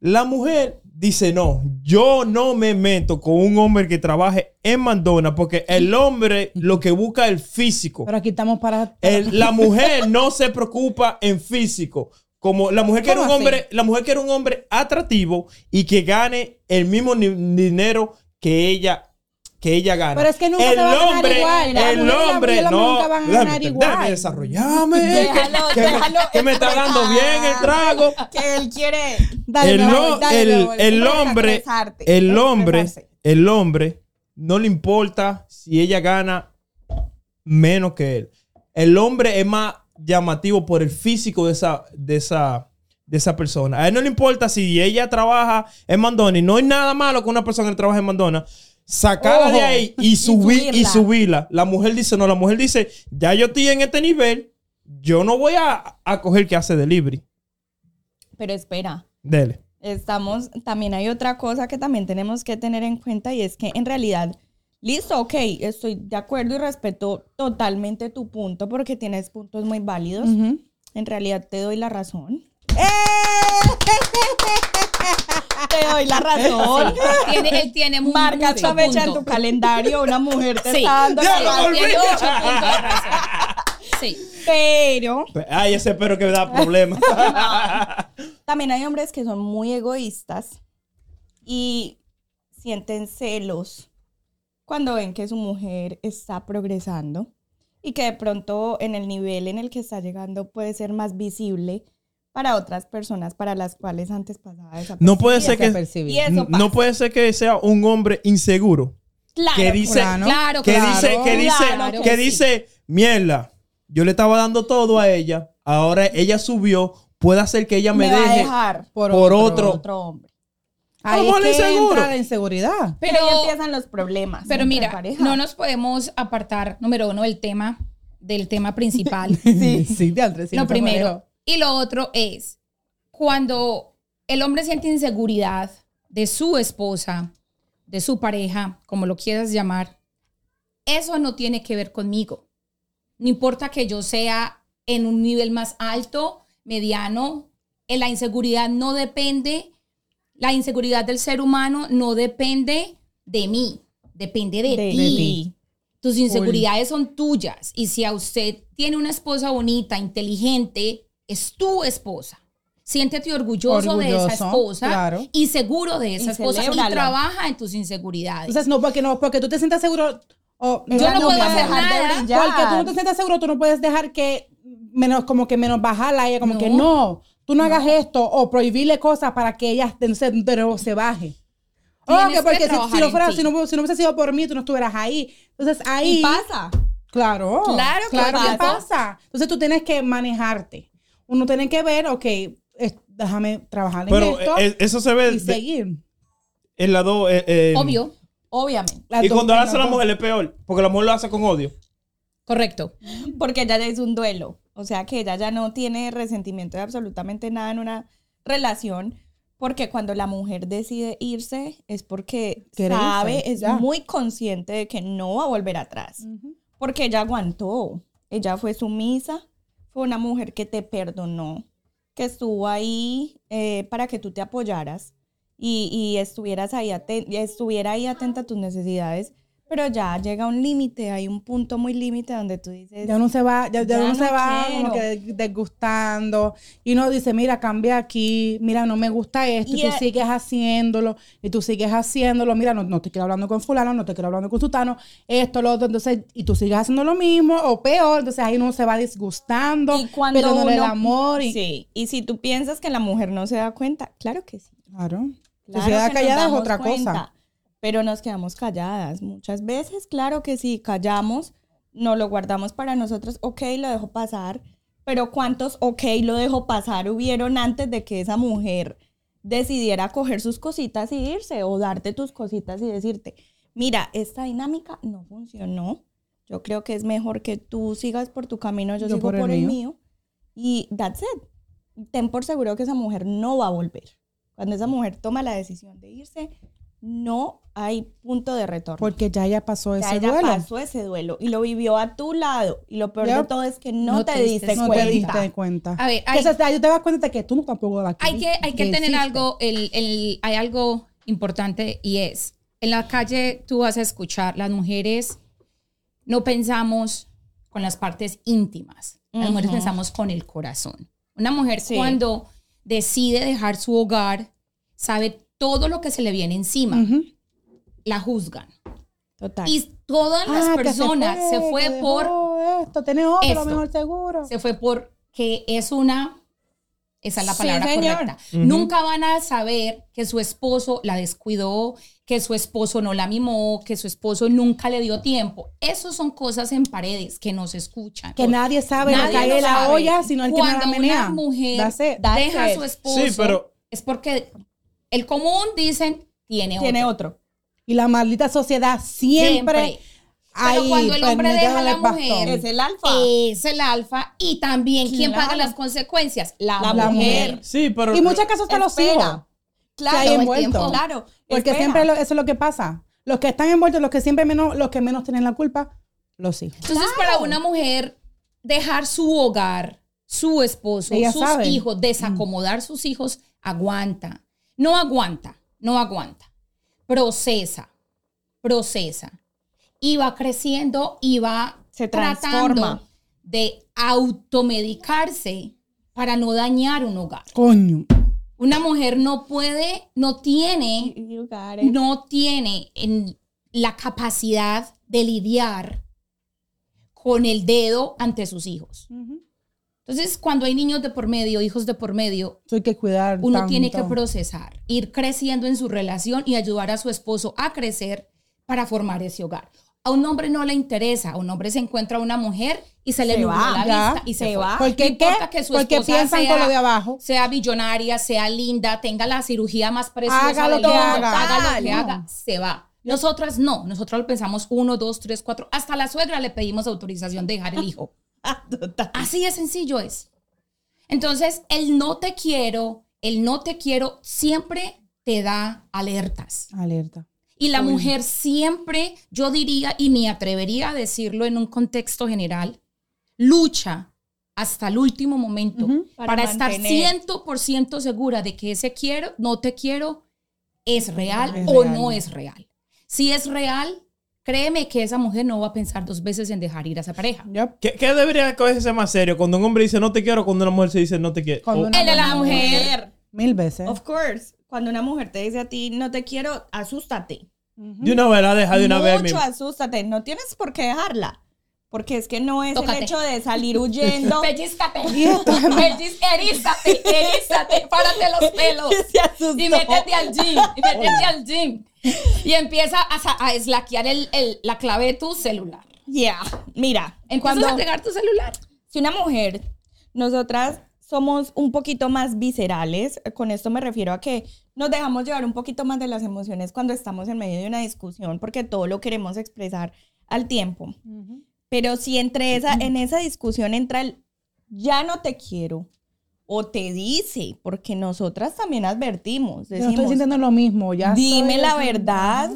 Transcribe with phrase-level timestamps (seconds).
[0.00, 5.34] La mujer dice, no, yo no me meto con un hombre que trabaje en Mandona
[5.34, 8.04] porque el hombre lo que busca es el físico.
[8.04, 8.98] Pero aquí estamos para.
[9.00, 12.10] El- la mujer no se preocupa en físico.
[12.44, 13.42] Como la mujer quiere un ¿Cómo así?
[13.42, 19.04] hombre, la mujer quiere un hombre atractivo y que gane el mismo dinero que ella
[19.60, 20.14] que ella gana.
[20.16, 21.72] Pero es que nunca el va a ganar igual.
[21.72, 22.70] La el la- hombre no.
[22.70, 24.10] nunca van a déjame- ganar déjame igual.
[24.10, 25.00] desarrollarme.
[25.00, 28.14] Déjalo, que, déjalo que me está dando bien el trago.
[28.30, 29.16] Que él quiere.
[29.46, 29.78] Dale, el,
[30.20, 30.52] dale, el-
[31.06, 31.64] hombre,
[32.06, 34.02] el hombre, el hombre
[34.34, 36.52] no le importa si ella gana
[37.44, 38.30] menos que él.
[38.74, 42.68] El hombre es más llamativo por el físico de esa, de esa,
[43.06, 43.82] de esa persona.
[43.82, 47.22] A él no le importa si ella trabaja en Mandona y no hay nada malo
[47.22, 48.44] con una persona que trabaja en Mandona.
[48.84, 50.90] Sacarla de ahí y, subir, y subirla.
[50.90, 51.48] subirla.
[51.50, 54.52] La mujer dice, no, la mujer dice, ya yo estoy en este nivel,
[54.84, 57.22] yo no voy a, a coger que hace delivery.
[58.36, 59.06] Pero espera.
[59.22, 59.62] Dele.
[59.80, 63.70] Estamos, también hay otra cosa que también tenemos que tener en cuenta y es que
[63.74, 64.34] en realidad,
[64.84, 70.28] listo, ok, estoy de acuerdo y respeto totalmente tu punto porque tienes puntos muy válidos.
[70.28, 72.44] En realidad te doy la razón.
[72.78, 72.84] ¡Eh!
[75.68, 76.94] Te doy la razón.
[77.30, 80.76] Tiene, él tiene mu- Marca mucho esta fecha en tu calendario, una mujer te Sí.
[80.78, 81.72] está dando Ya la razón.
[81.72, 81.94] Tiene de.
[84.00, 84.16] Sí.
[84.44, 86.98] Pero Ay, ese espero que me da problemas.
[88.44, 90.60] también hay hombres que son muy egoístas
[91.44, 91.98] y
[92.60, 93.90] sienten celos
[94.64, 97.32] cuando ven que su mujer está progresando
[97.82, 101.16] y que de pronto en el nivel en el que está llegando puede ser más
[101.16, 101.84] visible
[102.32, 105.70] para otras personas para las cuales antes pasaba esa No puede ser que
[106.48, 108.96] no puede ser que sea un hombre inseguro
[109.34, 110.24] Claro, que dice Claro.
[110.24, 110.88] Claro, que claro.
[110.94, 112.22] dice que dice claro que que sí.
[112.22, 113.50] dice mierda.
[113.88, 118.08] Yo le estaba dando todo a ella, ahora ella subió, puede hacer que ella me,
[118.08, 119.72] me deje dejar por, Por otro.
[119.72, 120.33] otro hombre.
[121.06, 121.90] Ahí ¿Cómo es le que seguro?
[121.92, 122.96] entra la inseguridad.
[122.98, 124.44] Pero, Pero- ahí empiezan los problemas.
[124.48, 125.22] Pero mira, pareja.
[125.22, 127.78] no nos podemos apartar, número uno, del tema,
[128.20, 129.36] del tema principal.
[129.42, 131.24] Sí, sí, de Andrés, sí, lo primero.
[131.44, 132.58] Y lo otro es,
[133.10, 135.70] cuando el hombre siente inseguridad
[136.08, 137.32] de su esposa,
[137.86, 139.98] de su pareja, como lo quieras llamar,
[140.86, 142.48] eso no tiene que ver conmigo.
[143.18, 147.50] No importa que yo sea en un nivel más alto, mediano,
[147.88, 149.70] en la inseguridad no depende,
[150.34, 153.80] la inseguridad del ser humano no depende de mí,
[154.14, 155.54] depende de, de ti.
[156.00, 157.72] Tus inseguridades son tuyas.
[157.74, 162.38] Y si a usted tiene una esposa bonita, inteligente, es tu esposa.
[162.82, 165.26] Siéntete orgulloso, de esa Orgulloso, esposa claro.
[165.32, 166.90] y seguro de esa Y esposa y celébralo.
[166.94, 168.48] trabaja en tus inseguridades.
[168.48, 170.20] Entonces, no, porque no, porque tú te sientas seguro.
[170.58, 172.18] o- Yo Ella no puedo hacer de nada.
[172.18, 172.44] brillar.
[172.46, 174.50] Porque tú no te sientas seguro, tú no puedes dejar que
[174.92, 176.60] menos, como que menos bajarla ella, como No.
[176.60, 180.78] que no, tú no hagas esto, o prohibirle cosas para que ella de, de nuevo
[180.78, 181.34] se baje.
[182.06, 184.32] Que porque que si, si no en fuera, si no, si no hubiese sido por
[184.32, 185.34] mí, tú no estuvieras ahí.
[185.56, 186.18] Entonces ahí.
[186.18, 186.70] Y pasa.
[187.10, 187.62] Claro.
[187.64, 188.58] Claro que claro que pasa.
[188.58, 189.18] pasa.
[189.26, 190.90] Entonces tú tienes que manejarte.
[191.26, 192.24] Uno tiene que ver, ok,
[192.74, 195.96] es- déjame trabajar en Pero esto eh, eso se ve y de- seguir.
[196.76, 197.30] en la dos.
[197.30, 198.12] eh, eh, Obvio,
[198.50, 199.02] Obviamente.
[199.08, 201.42] Las Y cuando lo hace la mujer es peor, porque la mujer lo hace con
[201.44, 201.72] odio.
[202.44, 202.92] correcto.
[203.38, 204.60] Porque ya es un duelo.
[204.74, 208.10] O sea que ella ya no tiene resentimiento de absolutamente nada en una
[208.44, 209.14] relación.
[209.56, 213.78] Porque cuando la mujer decide irse es porque Quiere sabe, irse, es ya.
[213.78, 216.26] muy consciente de que no va a volver atrás.
[216.76, 218.02] Porque ella aguantó.
[218.30, 219.48] Ella fue sumisa.
[219.90, 221.64] Fue una mujer que te perdonó.
[222.14, 225.14] Que estuvo ahí eh, para que tú te apoyaras.
[225.56, 226.90] Y, y estuvieras ahí
[227.30, 229.34] estuviera ahí atenta a tus necesidades.
[229.66, 233.28] Pero ya llega un límite, hay un punto muy límite donde tú dices, Ya uno
[233.28, 237.32] se va, ya, ya Ya uno no se va como que desgustando y uno dice,
[237.32, 241.50] mira, cambia aquí, mira, no me gusta esto, y, Y tú es- sigues haciéndolo, y
[241.50, 244.48] tú sigues haciéndolo, mira, no, no te quiero hablando con fulano, no te quiero hablando
[244.50, 244.96] con sutano,
[245.26, 248.72] esto, lo otro, entonces, y tú sigues haciendo lo mismo o peor, entonces ahí uno
[248.72, 251.52] se va disgustando, Y cuando perdiéndole el uno- amor y...
[251.52, 254.70] Sí, y si tú piensas que la mujer no se da cuenta, claro que sí.
[254.90, 255.30] Claro.
[255.66, 257.33] Claro si se da callada es otra cuenta, cosa.
[257.84, 259.20] Pero nos quedamos calladas.
[259.20, 261.52] Muchas veces, claro que sí, callamos,
[261.92, 264.62] no lo guardamos para nosotros, ok, lo dejo pasar.
[265.04, 268.96] Pero ¿cuántos ok, lo dejo pasar hubieron antes de que esa mujer
[269.42, 273.34] decidiera coger sus cositas y irse o darte tus cositas y decirte,
[273.74, 276.06] mira, esta dinámica no funcionó,
[276.46, 279.38] Yo creo que es mejor que tú sigas por tu camino, yo, Yo sigo por
[279.38, 279.90] por, el el, mío.
[279.90, 280.00] mío.
[280.54, 282.08] Y that's it.
[282.12, 284.16] Ten por seguro que esa mujer no va a volver.
[284.54, 286.50] Cuando esa mujer toma la decisión de irse,
[287.06, 288.96] no hay punto de retorno.
[288.98, 290.48] Porque ya ya pasó ya ese ella duelo.
[290.48, 292.84] pasó ese duelo y lo vivió a tu lado.
[292.88, 295.04] Y lo peor de todo es que no, No te, te diste no cuenta.
[295.04, 295.96] te diste cuenta.
[295.98, 298.00] A ver, Que hay- eso te- ahí te das cuenta de que tú no tampoco
[298.02, 299.16] la hay que, hay que tener hiciste.
[299.18, 304.56] algo, el, el- hay algo importante y es, en la calle tú vas a escuchar,
[304.56, 305.40] las mujeres
[306.24, 307.28] no pensamos
[307.68, 309.76] con las partes íntimas, las mujeres Ujú.
[309.78, 311.10] pensamos con el corazón.
[311.36, 311.96] Una mujer Sí.
[311.96, 312.46] cuando
[312.84, 314.52] decide dejar su hogar,
[314.94, 317.24] sabe todo lo que se le viene encima, Ujú.
[318.04, 318.68] la juzgan.
[319.38, 319.66] Total.
[319.68, 323.60] Y todas las Ah, personas se fue, que por dejó esto, tenés otro, esto.
[323.60, 324.46] lo mejor seguro.
[324.46, 326.36] se fue porque es una,
[327.22, 328.12] esa es la Sí, palabra señor.
[328.18, 328.38] correcta.
[328.52, 328.64] Ujú.
[328.64, 331.94] Nunca van a saber que su esposo la descuidó,
[332.26, 335.70] que su esposo no la mimó, que su esposo nunca le dio tiempo.
[335.80, 338.34] Esas son cosas en paredes que no se escuchan.
[338.34, 339.94] Que nadie sabe lo Nadie que hay lo en la sabe.
[339.94, 341.20] olla, sino el que Cuando la menea.
[341.26, 342.18] una mujer That's it.
[342.22, 342.76] That's deja a it.
[342.78, 344.52] su esposo, Sí, pero- es porque
[345.14, 347.28] el común dicen tiene, Tiene otro.
[347.30, 347.40] otro.
[347.86, 349.84] Y la maldita sociedad siempre.
[349.84, 350.00] Siempre.
[350.56, 353.08] Pero cuando el hombre deja a la mujer, Es el alfa.
[353.26, 355.46] Es el alfa y también quién Claro.
[355.48, 357.12] paga las consecuencias, la, La mujer.
[357.12, 357.58] mujer.
[357.64, 358.14] Sí, pero.
[358.14, 359.40] Y en muchos casos hasta los hijos.
[359.96, 360.90] Claro, hay envuelto.
[360.90, 361.26] Claro.
[361.48, 361.78] Porque espera.
[361.78, 363.02] siempre lo- eso es lo que pasa.
[363.24, 365.90] Los que están envueltos, los que siempre menos, los que menos tienen la culpa,
[366.36, 366.78] los hijos.
[366.82, 368.16] Entonces, para una mujer
[368.62, 371.66] dejar su hogar, su esposo, Ella sus sabe.
[371.68, 374.42] hijos, desacomodar sus hijos, aguanta.
[374.76, 376.50] No aguanta, no aguanta.
[377.06, 377.88] Procesa,
[378.60, 379.40] procesa.
[380.00, 383.02] Y va creciendo y va Se tratando transforma.
[383.42, 385.74] de automedicarse
[386.12, 387.44] para no dañar un hogar.
[387.52, 388.06] Coño.
[388.56, 391.14] Una mujer no puede, no tiene
[391.82, 393.38] no tiene en
[393.72, 396.04] la capacidad de lidiar
[397.12, 399.08] con el dedo ante sus hijos.
[400.06, 403.38] Entonces, cuando hay niños de por medio, hijos de por medio, hay que cuidar.
[403.42, 403.70] uno tanto.
[403.70, 408.28] tiene que procesar, ir creciendo en su relación y ayudar a su esposo a crecer
[408.66, 409.70] para formar ese hogar.
[410.06, 413.24] A un hombre no le interesa, a un hombre se encuentra una mujer y se
[413.24, 414.76] le Se nubló va, la ya, vista y se, se va.
[414.76, 415.56] ¿Por qué No importa qué?
[415.58, 417.16] que su Porque piensan sea, con lo de abajo.
[417.20, 421.42] sea billonaria, sea linda, tenga la cirugía más preciosa Haga lo del que mundo, haga.
[421.42, 421.96] haga lo que No.
[421.98, 422.90] haga, se va.
[423.02, 425.68] Nosotras no, nosotros lo pensamos uno, dos, tres, cuatro.
[425.72, 428.12] Hasta la suegra le pedimos autorización de dejar el hijo.
[428.70, 429.10] Total.
[429.14, 430.30] Así de sencillo es.
[431.08, 436.68] Entonces, el no te quiero, el no te quiero siempre te da alertas.
[436.72, 437.26] Alerta.
[437.56, 442.80] Y la mujer siempre, yo diría, y me atrevería a decirlo en un contexto general,
[443.36, 444.12] lucha
[444.56, 447.22] hasta el último momento para, Para estar mantener.
[447.22, 450.24] 100% segura de que ese quiero, no te quiero,
[450.84, 452.68] es real Es o no es real.
[453.06, 454.02] Si es real,
[454.44, 457.12] créeme que esa mujer no va a pensar dos veces en dejar ir a esa
[457.12, 457.44] pareja.
[457.52, 457.78] Yep.
[457.80, 459.36] ¿Qué, qué debería cogerse más serio?
[459.36, 461.62] Cuando un hombre dice no te quiero, cuando una mujer se dice no te quiero.
[461.64, 463.12] Cuando O- una de la mujer.
[463.32, 463.88] Mil veces.
[463.88, 464.54] Of course.
[464.68, 467.48] Cuando una mujer te dice a ti, no te quiero, asústate.
[467.76, 469.20] De una vez, la deja de una vez.
[469.22, 470.04] Mucho asústate.
[470.04, 471.40] No tienes por qué dejarla.
[471.88, 472.98] Porque es que no es Tócate.
[472.98, 474.40] el hecho de salir huyendo.
[474.42, 475.00] Pellizcate.
[475.08, 478.90] Pelliz- erízate, erízate, párate los pelos.
[479.56, 481.84] Y métete al gym, y métete al gym.
[482.44, 485.84] Y empieza a, a eslaquear el, el- la clave de tu celular.
[486.06, 486.40] Yeah.
[486.74, 488.52] Mira, Empiezas cuando a pegar tu celular.
[488.88, 489.62] si una mujer,
[490.12, 495.44] nosotras somos un poquito más viscerales, con esto me refiero a que nos dejamos llevar
[495.44, 498.86] un poquito más de las emociones cuando estamos en medio de una discusión, porque todo
[498.86, 499.92] lo queremos expresar
[500.28, 500.94] al tiempo.
[501.68, 504.22] Pero si entre esa, en esa discusión entra el
[504.68, 505.88] ya no te quiero,
[506.46, 510.92] o te dice, porque nosotras también advertimos, Yo no estoy decimos, sintiendo lo mismo.
[510.94, 512.50] Ya dime la verdad,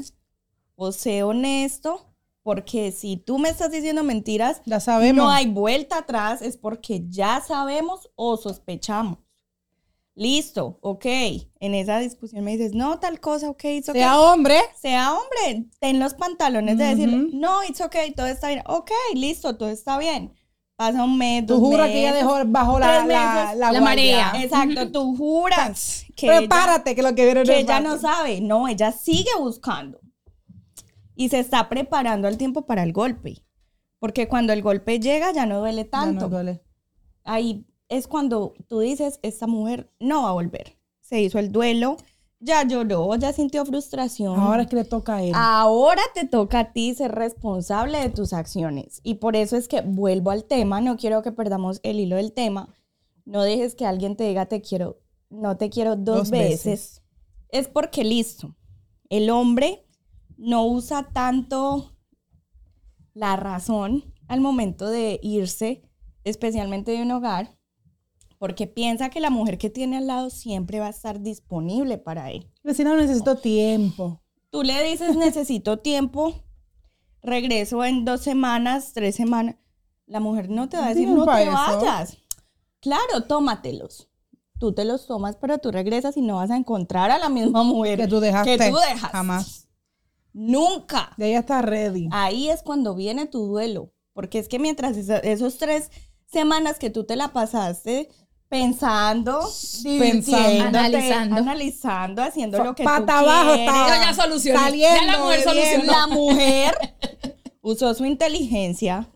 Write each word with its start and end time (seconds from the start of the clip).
o 0.74 0.92
sé 0.92 1.22
honesto, 1.22 2.04
porque 2.42 2.92
si 2.92 3.16
tú 3.16 3.38
me 3.38 3.48
estás 3.48 3.70
diciendo 3.70 4.02
mentiras, 4.04 4.60
Ya 4.66 4.80
sabemos. 4.80 5.24
no 5.24 5.30
hay 5.30 5.46
vuelta 5.46 5.98
atrás, 5.98 6.42
es 6.42 6.56
porque 6.56 7.04
ya 7.08 7.40
sabemos 7.46 8.10
o 8.14 8.36
sospechamos. 8.36 9.18
Listo, 10.14 10.78
ok. 10.82 11.06
En 11.60 11.74
esa 11.74 12.00
discusión 12.00 12.44
me 12.44 12.56
dices, 12.56 12.74
no, 12.74 12.98
tal 12.98 13.20
cosa, 13.20 13.48
ok, 13.50 13.64
it's 13.66 13.88
okay. 13.88 14.00
Sea 14.02 14.18
hombre. 14.20 14.58
Sea 14.80 15.14
hombre, 15.14 15.66
ten 15.78 16.00
los 16.00 16.14
pantalones 16.14 16.76
de 16.76 16.84
decir, 16.84 17.08
Ujú. 17.08 17.28
no, 17.34 17.62
it's 17.62 17.80
okay, 17.80 18.10
todo 18.12 18.26
está 18.26 18.48
bien. 18.48 18.62
Ok, 18.66 18.90
listo, 19.14 19.56
todo 19.56 19.68
está 19.68 19.96
bien. 19.96 20.32
Pasa 20.78 21.02
un 21.02 21.18
mes, 21.18 21.44
Tú 21.44 21.54
dos 21.54 21.60
juras 21.70 21.88
que 21.88 21.98
ella 21.98 22.12
dejó 22.14 22.36
bajo 22.46 22.78
la, 22.78 23.04
la, 23.04 23.04
la 23.04 23.54
la 23.54 23.80
guardia. 23.80 23.80
marea. 23.80 24.32
Exacto, 24.36 24.92
tú 24.92 25.16
juras 25.16 26.04
que 26.14 26.26
ella, 26.26 26.38
Prepárate, 26.38 26.94
que 26.94 27.02
lo 27.02 27.14
que 27.16 27.24
viene 27.24 27.40
no 27.40 27.46
que 27.46 27.58
ella 27.58 27.80
no 27.80 27.98
sabe. 27.98 28.40
No, 28.40 28.68
ella 28.68 28.92
sigue 28.92 29.30
buscando. 29.40 29.98
Y 31.16 31.30
se 31.30 31.40
está 31.40 31.68
preparando 31.68 32.28
al 32.28 32.38
tiempo 32.38 32.64
para 32.64 32.84
el 32.84 32.92
golpe. 32.92 33.44
Porque 33.98 34.28
cuando 34.28 34.52
el 34.52 34.62
golpe 34.62 35.00
llega 35.00 35.32
ya 35.32 35.46
no 35.46 35.58
duele 35.58 35.82
Ya 35.82 35.90
tanto. 35.90 36.20
no 36.20 36.28
duele. 36.28 36.62
ahí 37.24 37.66
es 37.88 38.06
cuando 38.06 38.54
tú 38.68 38.78
dices, 38.78 39.18
esta 39.22 39.48
mujer 39.48 39.90
no 39.98 40.22
va 40.22 40.28
a 40.28 40.32
volver. 40.34 40.78
Se 41.00 41.20
hizo 41.20 41.40
el 41.40 41.50
duelo, 41.50 41.96
ya 42.40 42.64
lloró, 42.66 43.14
ya 43.16 43.32
sintió 43.32 43.64
frustración. 43.66 44.38
Ahora 44.38 44.62
es 44.62 44.68
que 44.68 44.76
le 44.76 44.84
toca 44.84 45.16
a 45.16 45.22
él. 45.22 45.32
Ahora 45.34 46.02
te 46.14 46.26
toca 46.26 46.60
a 46.60 46.72
ti 46.72 46.94
ser 46.94 47.12
responsable 47.12 47.98
de 47.98 48.10
tus 48.10 48.32
acciones. 48.32 49.00
Y 49.02 49.14
por 49.14 49.36
eso 49.36 49.56
es 49.56 49.68
que 49.68 49.80
vuelvo 49.80 50.30
al 50.30 50.44
tema, 50.44 50.80
no 50.80 50.96
quiero 50.96 51.22
que 51.22 51.32
perdamos 51.32 51.80
el 51.82 51.98
hilo 52.00 52.16
del 52.16 52.32
tema. 52.32 52.74
No 53.24 53.42
dejes 53.42 53.74
que 53.74 53.86
alguien 53.86 54.16
te 54.16 54.24
diga 54.24 54.46
te 54.46 54.60
quiero, 54.62 55.00
no 55.30 55.56
te 55.56 55.68
quiero 55.68 55.96
dos, 55.96 56.18
Dos 56.18 56.30
veces. 56.30 56.64
veces. 56.64 57.02
Es 57.50 57.68
porque 57.68 58.04
listo. 58.04 58.56
El 59.10 59.30
hombre 59.30 59.86
no 60.36 60.66
usa 60.66 61.08
tanto 61.12 61.96
la 63.14 63.36
razón 63.36 64.14
al 64.28 64.40
momento 64.40 64.88
de 64.88 65.18
irse, 65.22 65.82
especialmente 66.24 66.92
de 66.92 67.02
un 67.02 67.10
hogar, 67.10 67.57
porque 68.38 68.66
piensa 68.66 69.10
que 69.10 69.20
la 69.20 69.30
mujer 69.30 69.58
que 69.58 69.70
tiene 69.70 69.96
al 69.98 70.06
lado 70.06 70.30
siempre 70.30 70.80
va 70.80 70.86
a 70.86 70.90
estar 70.90 71.20
disponible 71.20 71.98
para 71.98 72.30
él. 72.30 72.50
Vecina, 72.62 72.94
necesito 72.94 73.36
tiempo. 73.36 74.22
Tú 74.50 74.62
le 74.62 74.82
dices, 74.84 75.16
necesito 75.16 75.78
tiempo, 75.80 76.34
regreso 77.22 77.84
en 77.84 78.04
dos 78.04 78.20
semanas, 78.22 78.92
tres 78.94 79.14
semanas. 79.16 79.56
La 80.06 80.20
mujer 80.20 80.48
no 80.48 80.68
te 80.68 80.76
va 80.78 80.86
a 80.86 80.88
decir, 80.90 81.08
no 81.08 81.26
te 81.26 81.42
eso. 81.42 81.52
vayas. 81.52 82.16
Claro, 82.80 83.24
tómatelos. 83.26 84.08
Tú 84.58 84.72
te 84.72 84.84
los 84.84 85.06
tomas, 85.06 85.36
pero 85.36 85.58
tú 85.58 85.70
regresas 85.70 86.16
y 86.16 86.22
no 86.22 86.36
vas 86.36 86.50
a 86.50 86.56
encontrar 86.56 87.10
a 87.10 87.18
la 87.18 87.28
misma 87.28 87.62
mujer 87.62 87.98
Que 87.98 88.08
tú 88.08 88.18
dejaste. 88.20 88.56
que 88.58 88.70
tú 88.70 88.76
dejas. 88.76 89.10
Jamás. 89.12 89.68
Nunca. 90.32 91.12
De 91.16 91.28
ella 91.30 91.40
está 91.40 91.62
ready. 91.62 92.08
Ahí 92.12 92.48
es 92.48 92.62
cuando 92.62 92.94
viene 92.94 93.26
tu 93.26 93.46
duelo. 93.46 93.92
Porque 94.12 94.38
es 94.38 94.48
que 94.48 94.58
mientras 94.58 94.96
esa- 94.96 95.18
esos 95.18 95.58
tres 95.58 95.90
semanas 96.26 96.78
que 96.78 96.90
tú 96.90 97.04
te 97.04 97.16
la 97.16 97.28
pasaste 97.32 98.08
pensando, 98.48 99.40
divirtiéndote, 99.82 100.60
Analizando. 100.62 101.36
analizando, 101.36 102.22
haciendo 102.22 102.64
lo 102.64 102.74
que 102.74 102.82
tú 102.82 102.88
Pata 102.88 103.18
abajo 103.20 103.54
quieres. 103.54 103.68
estaba. 103.68 103.88
Ya 104.04 104.14
solucioné. 104.14 104.58
Saliendo, 104.58 105.00
Ya 105.00 105.12
la 105.12 105.18
mujer 105.18 105.42
solucionó. 105.42 105.84
La 105.84 106.06
mujer 106.06 106.74
usó 107.60 107.94
su 107.94 108.04
inteligencia, 108.06 109.08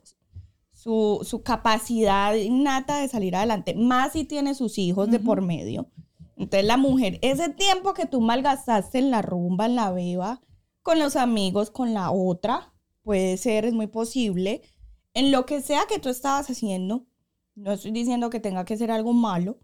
su, 0.72 1.20
su 1.24 1.42
capacidad 1.42 2.34
innata 2.34 2.98
de 2.98 3.08
salir 3.08 3.36
adelante, 3.36 3.74
más 3.74 4.12
si 4.12 4.24
tiene 4.24 4.54
sus 4.54 4.78
hijos 4.78 5.10
de 5.10 5.18
por 5.18 5.40
medio. 5.40 5.90
Entonces 6.36 6.66
la 6.66 6.76
mujer, 6.76 7.18
ese 7.22 7.48
tiempo 7.50 7.94
que 7.94 8.06
tú 8.06 8.20
malgastaste 8.20 8.98
en 8.98 9.10
la 9.10 9.22
rumba, 9.22 9.66
en 9.66 9.76
la 9.76 9.92
beba, 9.92 10.40
con 10.82 10.98
los 10.98 11.14
amigos, 11.16 11.70
con 11.70 11.94
la 11.94 12.10
otra, 12.10 12.72
puede 13.02 13.36
ser, 13.36 13.64
es 13.64 13.72
muy 13.72 13.86
posible, 13.86 14.62
en 15.14 15.30
lo 15.30 15.46
que 15.46 15.60
sea 15.62 15.82
que 15.88 15.98
tú 16.00 16.08
estabas 16.08 16.50
haciendo, 16.50 17.06
no 17.54 17.72
estoy 17.72 17.90
diciendo 17.90 18.30
que 18.30 18.40
tenga 18.40 18.64
que 18.64 18.76
ser 18.76 18.90
algo 18.90 19.12
malo, 19.12 19.58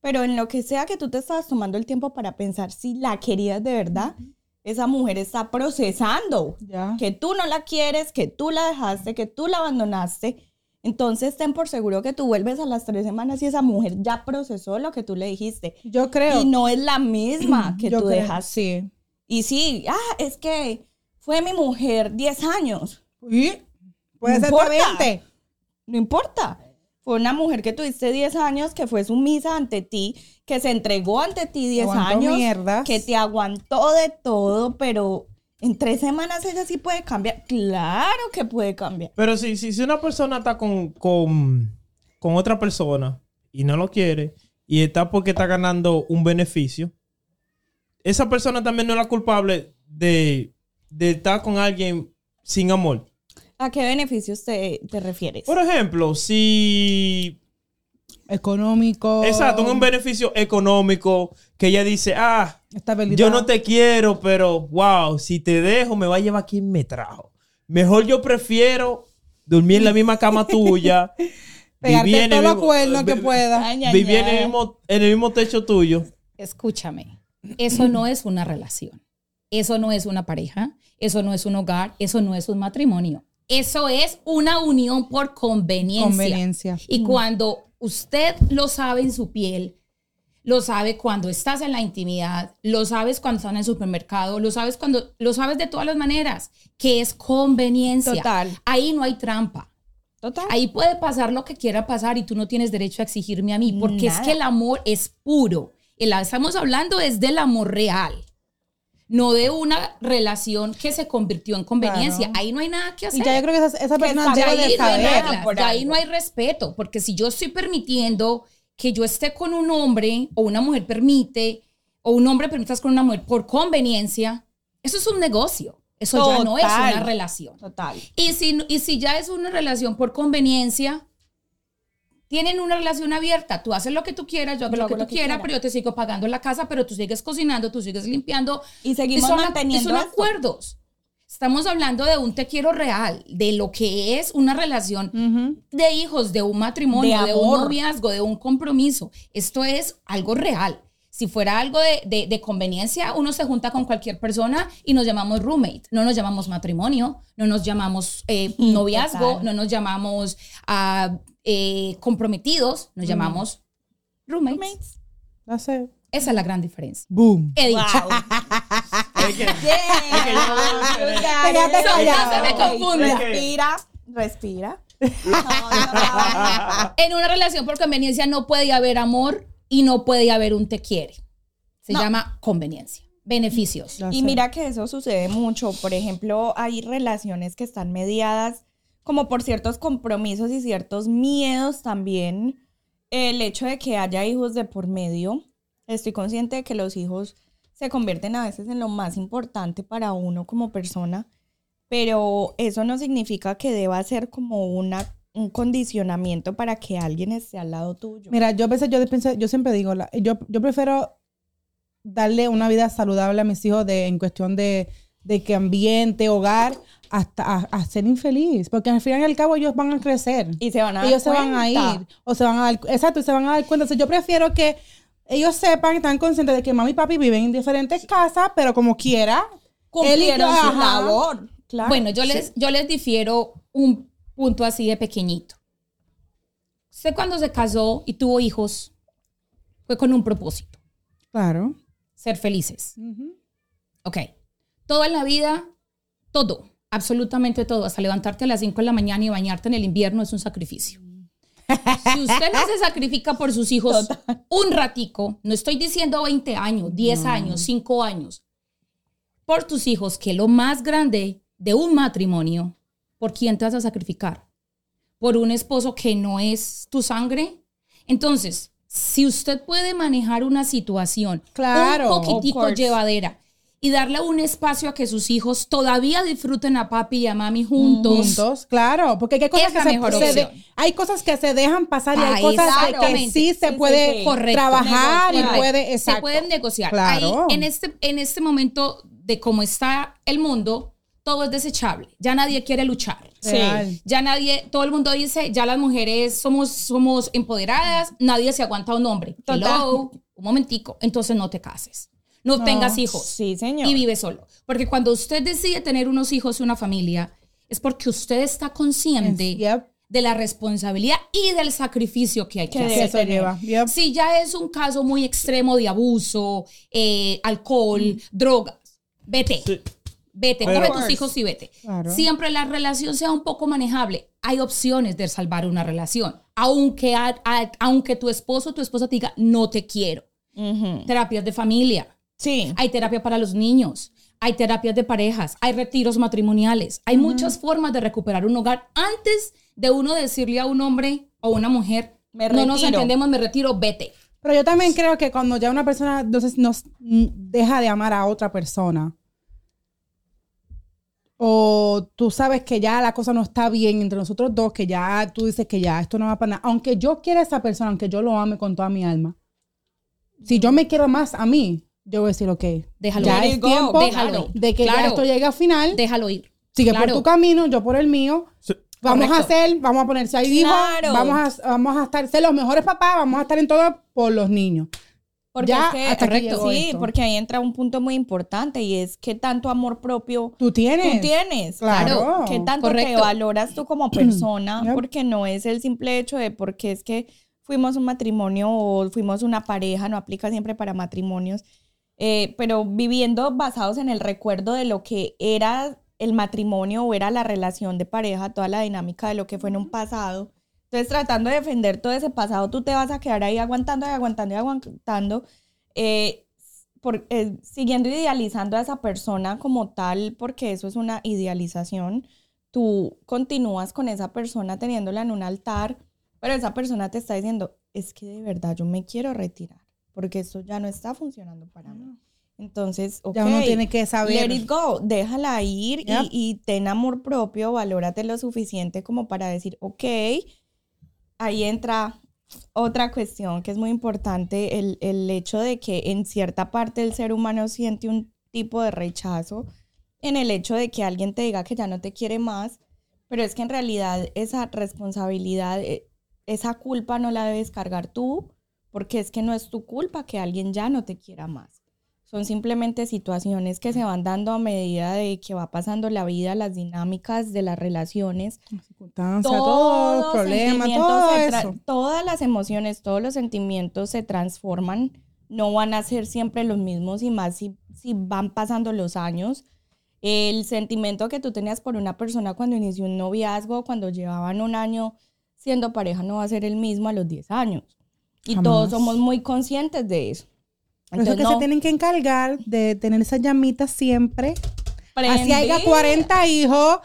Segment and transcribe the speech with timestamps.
[0.00, 2.94] pero en lo que sea que tú te estabas tomando el tiempo para pensar si
[2.94, 4.16] la querías de verdad,
[4.64, 6.56] esa mujer está procesando
[6.98, 10.46] que tú no la quieres, que tú la dejaste, que tú la abandonaste.
[10.82, 14.24] Entonces ten por seguro que tú vuelves a las tres semanas y esa mujer ya
[14.24, 15.74] procesó lo que tú le dijiste.
[15.84, 16.40] Yo creo.
[16.40, 18.46] Y no es la misma que tú creo, dejas.
[18.46, 18.90] Sí.
[19.26, 20.86] Y sí, ah, es que
[21.18, 23.04] fue mi mujer 10 años.
[23.22, 23.52] ¿Y?
[24.18, 24.70] Puede No ser importa.
[24.70, 25.22] de 20.
[25.86, 26.58] No importa.
[27.02, 31.20] Fue una mujer que tuviste 10 años, que fue sumisa ante ti, que se entregó
[31.20, 32.84] ante ti 10 Aguantó años, mierdas.
[32.84, 35.26] que te aguantó de todo, pero
[35.60, 37.44] en tres semanas ella sí puede cambiar.
[37.46, 39.12] Claro que puede cambiar.
[39.14, 41.70] Pero si, si, si una persona está con, con,
[42.18, 44.34] con otra persona y no lo quiere
[44.66, 46.92] y está porque está ganando un beneficio,
[48.04, 50.54] esa persona también no es la culpable de,
[50.90, 53.09] de estar con alguien sin amor.
[53.62, 55.42] ¿A qué beneficios te, te refieres?
[55.44, 57.38] Por ejemplo, si
[58.26, 59.22] Económico.
[59.24, 63.18] Exacto, un beneficio económico que ella dice, ah, Estabilidad.
[63.18, 66.84] yo no te quiero, pero wow, si te dejo me va a llevar quien me
[66.84, 67.32] trajo.
[67.66, 69.04] Mejor yo prefiero
[69.44, 71.12] dormir en la misma cama tuya,
[71.80, 75.10] Pegarte vivir en el todos los mismo- cuernos que vivir en el mismo, en el
[75.10, 76.04] mismo techo tuyo.
[76.38, 77.20] Escúchame,
[77.58, 79.02] eso no es una relación,
[79.50, 83.24] eso no es una pareja, eso no es un hogar, eso no es un matrimonio.
[83.50, 86.08] Eso es una unión por conveniencia.
[86.08, 86.78] Conveniencia.
[86.88, 89.76] Y cuando usted lo sabe en su piel,
[90.42, 94.50] lo sabe cuando estás en la intimidad, lo sabes cuando estás en el supermercado, lo
[94.50, 98.14] sabes cuando lo sabes de todas las maneras, que es conveniencia.
[98.14, 98.50] Total.
[98.64, 99.70] Ahí no hay trampa.
[100.20, 100.46] Total.
[100.50, 103.58] Ahí puede pasar lo que quiera pasar y tú no tienes derecho a exigirme a
[103.58, 105.72] mí, porque es que el amor es puro.
[105.96, 108.14] El- estamos hablando es del amor real,
[109.10, 112.28] no de una relación que se convirtió en conveniencia.
[112.28, 112.32] Claro.
[112.38, 113.20] Ahí no hay nada que hacer.
[113.20, 115.44] Y ya yo creo que esa, esa persona está Ya ahí de no reglas.
[115.44, 118.44] por ya ahí no hay respeto, porque si yo estoy permitiendo
[118.76, 121.64] que yo esté con un hombre o una mujer permite
[122.02, 124.46] o un hombre permite estar con una mujer por conveniencia,
[124.84, 125.76] eso es un negocio.
[125.98, 127.58] Eso ya no es una relación.
[127.58, 128.00] Total.
[128.14, 131.04] Y si, y si ya es una relación por conveniencia,
[132.30, 133.60] tienen una relación abierta.
[133.64, 135.68] Tú haces lo que tú quieras, yo hago lo que tú quieras, pero yo te
[135.68, 138.62] sigo pagando la casa, pero tú sigues cocinando, tú sigues limpiando.
[138.84, 140.10] Y seguimos son, manteniendo son esto.
[140.12, 140.76] acuerdos.
[141.28, 145.60] Estamos hablando de un te quiero real, de lo que es una relación Ujú.
[145.76, 149.10] de hijos, de un matrimonio, De de, un noviazgo, de un compromiso.
[149.32, 150.80] Esto es algo real.
[151.08, 155.04] Si fuera algo de, de- de conveniencia, uno se junta con cualquier persona y nos
[155.04, 155.82] llamamos roommate.
[155.90, 160.36] No nos llamamos matrimonio, no nos llamamos eh, noviazgo, no nos llamamos
[160.68, 163.62] ah, eh, comprometidos, nos llamamos
[164.26, 164.58] roommates.
[164.60, 165.00] Roommates.
[165.46, 165.88] No sé.
[166.12, 167.06] Esa es la gran diferencia.
[167.08, 167.52] Boom.
[167.56, 167.80] He dicho.
[168.04, 168.10] Wow.
[169.28, 170.24] Es que- Yeah.
[170.24, 173.18] que yo no se me confunda.
[173.18, 173.76] Respira,
[174.08, 174.82] respira.
[175.00, 175.10] No,
[176.84, 176.94] no.
[176.96, 180.80] En una relación por conveniencia no puede haber amor y no puede haber un te
[180.80, 181.14] quiere.
[181.80, 182.00] Se No.
[182.00, 183.04] llama conveniencia.
[183.24, 184.00] Beneficios.
[184.00, 185.72] No Y mira que eso sucede mucho.
[185.74, 188.64] Por ejemplo, hay relaciones que están mediadas
[189.10, 192.60] como por ciertos compromisos y ciertos miedos también.
[193.10, 195.46] El hecho de que haya hijos de por medio.
[195.88, 197.34] Estoy consciente de que los hijos
[197.72, 201.26] se convierten a veces en lo más importante para uno como persona,
[201.88, 207.58] pero eso no significa que deba ser como una, un condicionamiento para que alguien esté
[207.58, 208.30] al lado tuyo.
[208.30, 211.18] Mira, yo a veces yo pienso- yo siempre digo, yo, yo prefiero
[212.04, 214.88] darle una vida saludable a mis hijos de, en cuestión de,
[215.24, 216.74] de que ambiente, hogar,
[217.10, 218.68] hasta a, a ser infeliz.
[218.70, 220.48] Porque al fin y al cabo ellos van a crecer.
[220.60, 222.06] y se van a dar ellos se van a ir.
[222.24, 223.84] O se van a dar, exacto, y se van a dar cuenta.
[223.84, 224.76] Entonces, yo prefiero que
[225.26, 228.96] ellos sepan, están conscientes de que mami y papi viven en diferentes casas, pero como
[228.96, 229.44] quiera.
[229.48, 231.00] él y yo, Cumplieron su ajá.
[231.02, 231.50] labor.
[231.68, 231.88] Claro.
[231.88, 235.54] Bueno, yo les, yo les difiero un punto así de pequeñito.
[236.92, 238.92] Usted cuando se casó y tuvo hijos,
[239.86, 240.78] fue con un propósito,
[241.30, 241.74] Claro.
[242.14, 242.94] ser felices.
[244.04, 244.16] Ok.
[244.90, 245.64] Todo en la vida,
[246.32, 249.84] todo, absolutamente todo, hasta levantarte a las 5 de la mañana y bañarte en el
[249.84, 251.00] invierno es un sacrificio.
[252.12, 254.08] Si usted no se sacrifica por sus hijos
[254.48, 258.42] un ratico, no estoy diciendo 20 años, 10 años, 5 años,
[259.44, 262.76] por tus hijos, que lo más grande de un matrimonio,
[263.16, 264.48] ¿por quién te vas a sacrificar?
[265.18, 267.62] ¿Por un esposo que no es tu sangre?
[268.08, 273.38] Entonces, si usted puede manejar una situación Claro, un poquitico llevadera
[273.82, 277.64] y darle un espacio a que sus hijos todavía disfruten a papi y a mami
[277.64, 280.64] juntos, Juntos, claro, porque hay cosas Es que se, mejor se de- opción.
[280.76, 282.74] hay cosas que se dejan pasar y hay Ah, cosas
[283.08, 284.24] que- sí se Sí, sí, puede sí.
[284.24, 284.52] Correcto.
[284.60, 286.20] trabajar y puede se exacto.
[286.20, 286.90] pueden negociar.
[286.90, 287.46] Claro.
[287.48, 292.08] Ahí, en este, en este momento de cómo está el mundo, todo es desechable.
[292.18, 293.30] Ya nadie quiere luchar.
[293.42, 293.98] Real.
[294.04, 298.92] Ya nadie, todo el mundo dice, ya las mujeres somos, somos empoderadas, nadie se aguanta
[298.92, 299.36] a un hombre.
[299.46, 299.62] Total.
[299.62, 300.98] Hello, un momentico.
[301.00, 302.09] Entonces no te cases.
[302.42, 303.24] No, tengas hijos.
[303.26, 303.86] Sí, señor.
[303.88, 304.46] Y vive solo.
[304.66, 307.32] Porque cuando usted decide tener unos hijos y una familia,
[307.68, 309.84] es porque usted está consciente Yep.
[310.08, 313.28] de la responsabilidad y del sacrificio que hay que Que hacer.
[313.28, 313.58] Lleva.
[313.60, 313.88] Yep.
[313.88, 318.76] Si ya es un caso muy extremo de abuso, eh, alcohol, drogas,
[319.26, 319.62] vete.
[319.64, 319.80] Sí.
[320.32, 321.70] Vete, Pero- coge tus hijos y vete.
[321.82, 322.10] Claro.
[322.14, 324.30] Siempre la relación sea un poco manejable.
[324.42, 326.40] Hay opciones de salvar una relación.
[326.54, 330.24] Aunque, a- a- aunque tu esposo o tu esposa te diga, no te quiero.
[331.06, 332.16] Terapias de familia.
[332.40, 332.72] Sí.
[332.76, 334.12] Hay terapia para los niños.
[334.40, 335.58] Hay terapias de parejas.
[335.60, 337.02] Hay retiros matrimoniales.
[337.04, 341.50] Hay muchas formas de recuperar un hogar antes de uno decirle a un hombre o
[341.50, 342.86] una mujer, Me no nos retiro".
[343.00, 344.14] entendemos, me retiro, vete.
[344.40, 348.14] Pero yo también creo que cuando ya una persona entonces nos mm, deja de amar
[348.14, 349.14] a otra persona,
[351.36, 355.30] o tú sabes que ya la cosa no está bien entre nosotros dos, que ya
[355.34, 357.90] tú dices que ya esto no va para nada, aunque yo quiera a esa persona,
[357.90, 359.36] aunque yo lo ame con toda mi alma,
[360.42, 362.64] si yo me quiero más a mí, yo voy a decir, ok,
[362.98, 363.52] Déjalo ya ir.
[363.54, 365.08] es tiempo Déjalo de que ya Claro.
[365.08, 366.50] esto llegue al final, Déjalo ir.
[366.74, 367.06] sigue Claro.
[367.06, 368.74] por tu camino, yo por el mío, Sí.
[369.02, 371.12] Vamos a hacer, vamos a ponerse ahí Claro.
[371.14, 374.30] vamos a, vamos a estar, ser los mejores papás, vamos a estar en todo por
[374.30, 374.88] los niños.
[375.52, 376.98] Porque Ya, es que, hasta aquí correcto, sí, esto.
[377.00, 381.14] porque ahí entra un punto muy importante y es que tanto amor propio Tú tienes.
[381.14, 381.78] tú tienes.
[381.78, 382.44] Claro.
[382.46, 384.94] Que tanto te valoras tú como persona, Yep.
[384.94, 387.26] porque no es el simple hecho de porque es que
[387.62, 391.64] fuimos un matrimonio o fuimos una pareja, no aplica siempre para matrimonios,
[392.20, 397.30] eh, pero viviendo basados en el recuerdo de lo que era el matrimonio o era
[397.30, 400.52] la relación de pareja, toda la dinámica de lo que fue en un pasado.
[400.84, 404.10] Entonces, tratando de defender todo ese pasado, tú te vas a quedar ahí aguantando y
[404.10, 405.44] aguantando y aguantando,
[405.94, 406.46] eh,
[407.00, 412.26] por, eh, siguiendo idealizando a esa persona como tal, porque eso es una idealización.
[412.70, 415.98] Tú continúas con esa persona teniéndola en un altar,
[416.38, 419.80] pero esa persona te está diciendo, es que de verdad yo me quiero retirar,
[420.20, 422.18] porque esto ya no está funcionando para mí.
[422.58, 424.50] Entonces, ok, Ya uno tiene que saber.
[424.50, 426.26] let it go, déjala ir y- Yep.
[426.30, 430.04] y, ten amor propio, valórate lo suficiente como para decir, ok,
[431.38, 432.20] ahí entra
[432.74, 437.14] otra cuestión que es muy importante, el, el hecho de que en cierta parte el
[437.14, 439.64] ser humano siente un tipo de rechazo
[440.20, 442.78] en el hecho de que alguien te diga que ya no te quiere más,
[443.26, 446.06] pero es que en realidad esa responsabilidad, eh,
[446.44, 448.52] esa culpa no la debes cargar tú,
[448.90, 451.82] porque es que no es tu culpa que alguien ya no te quiera más.
[452.24, 456.54] Son simplemente situaciones que se van dando a medida de que va pasando la vida,
[456.54, 458.60] las dinámicas de las relaciones,
[460.96, 461.74] todo se tra- eso.
[461.84, 465.12] Todas las emociones, todos los sentimientos se transforman,
[465.48, 469.64] no van a ser siempre los mismos y más si, si van pasando los años.
[470.22, 474.74] El sentimiento que tú tenías por una persona cuando inició un noviazgo, cuando llevaban un
[474.76, 475.14] año
[475.56, 477.82] siendo pareja, no va a ser el mismo a los 10 años.
[478.44, 478.64] Y Jamás.
[478.64, 480.46] todos somos muy conscientes de eso.
[481.10, 484.54] Por eso es que Entonces, se no, tienen que encargar de tener esas llamitas siempre.
[485.14, 486.98] Así haya prendí, 40 hijos,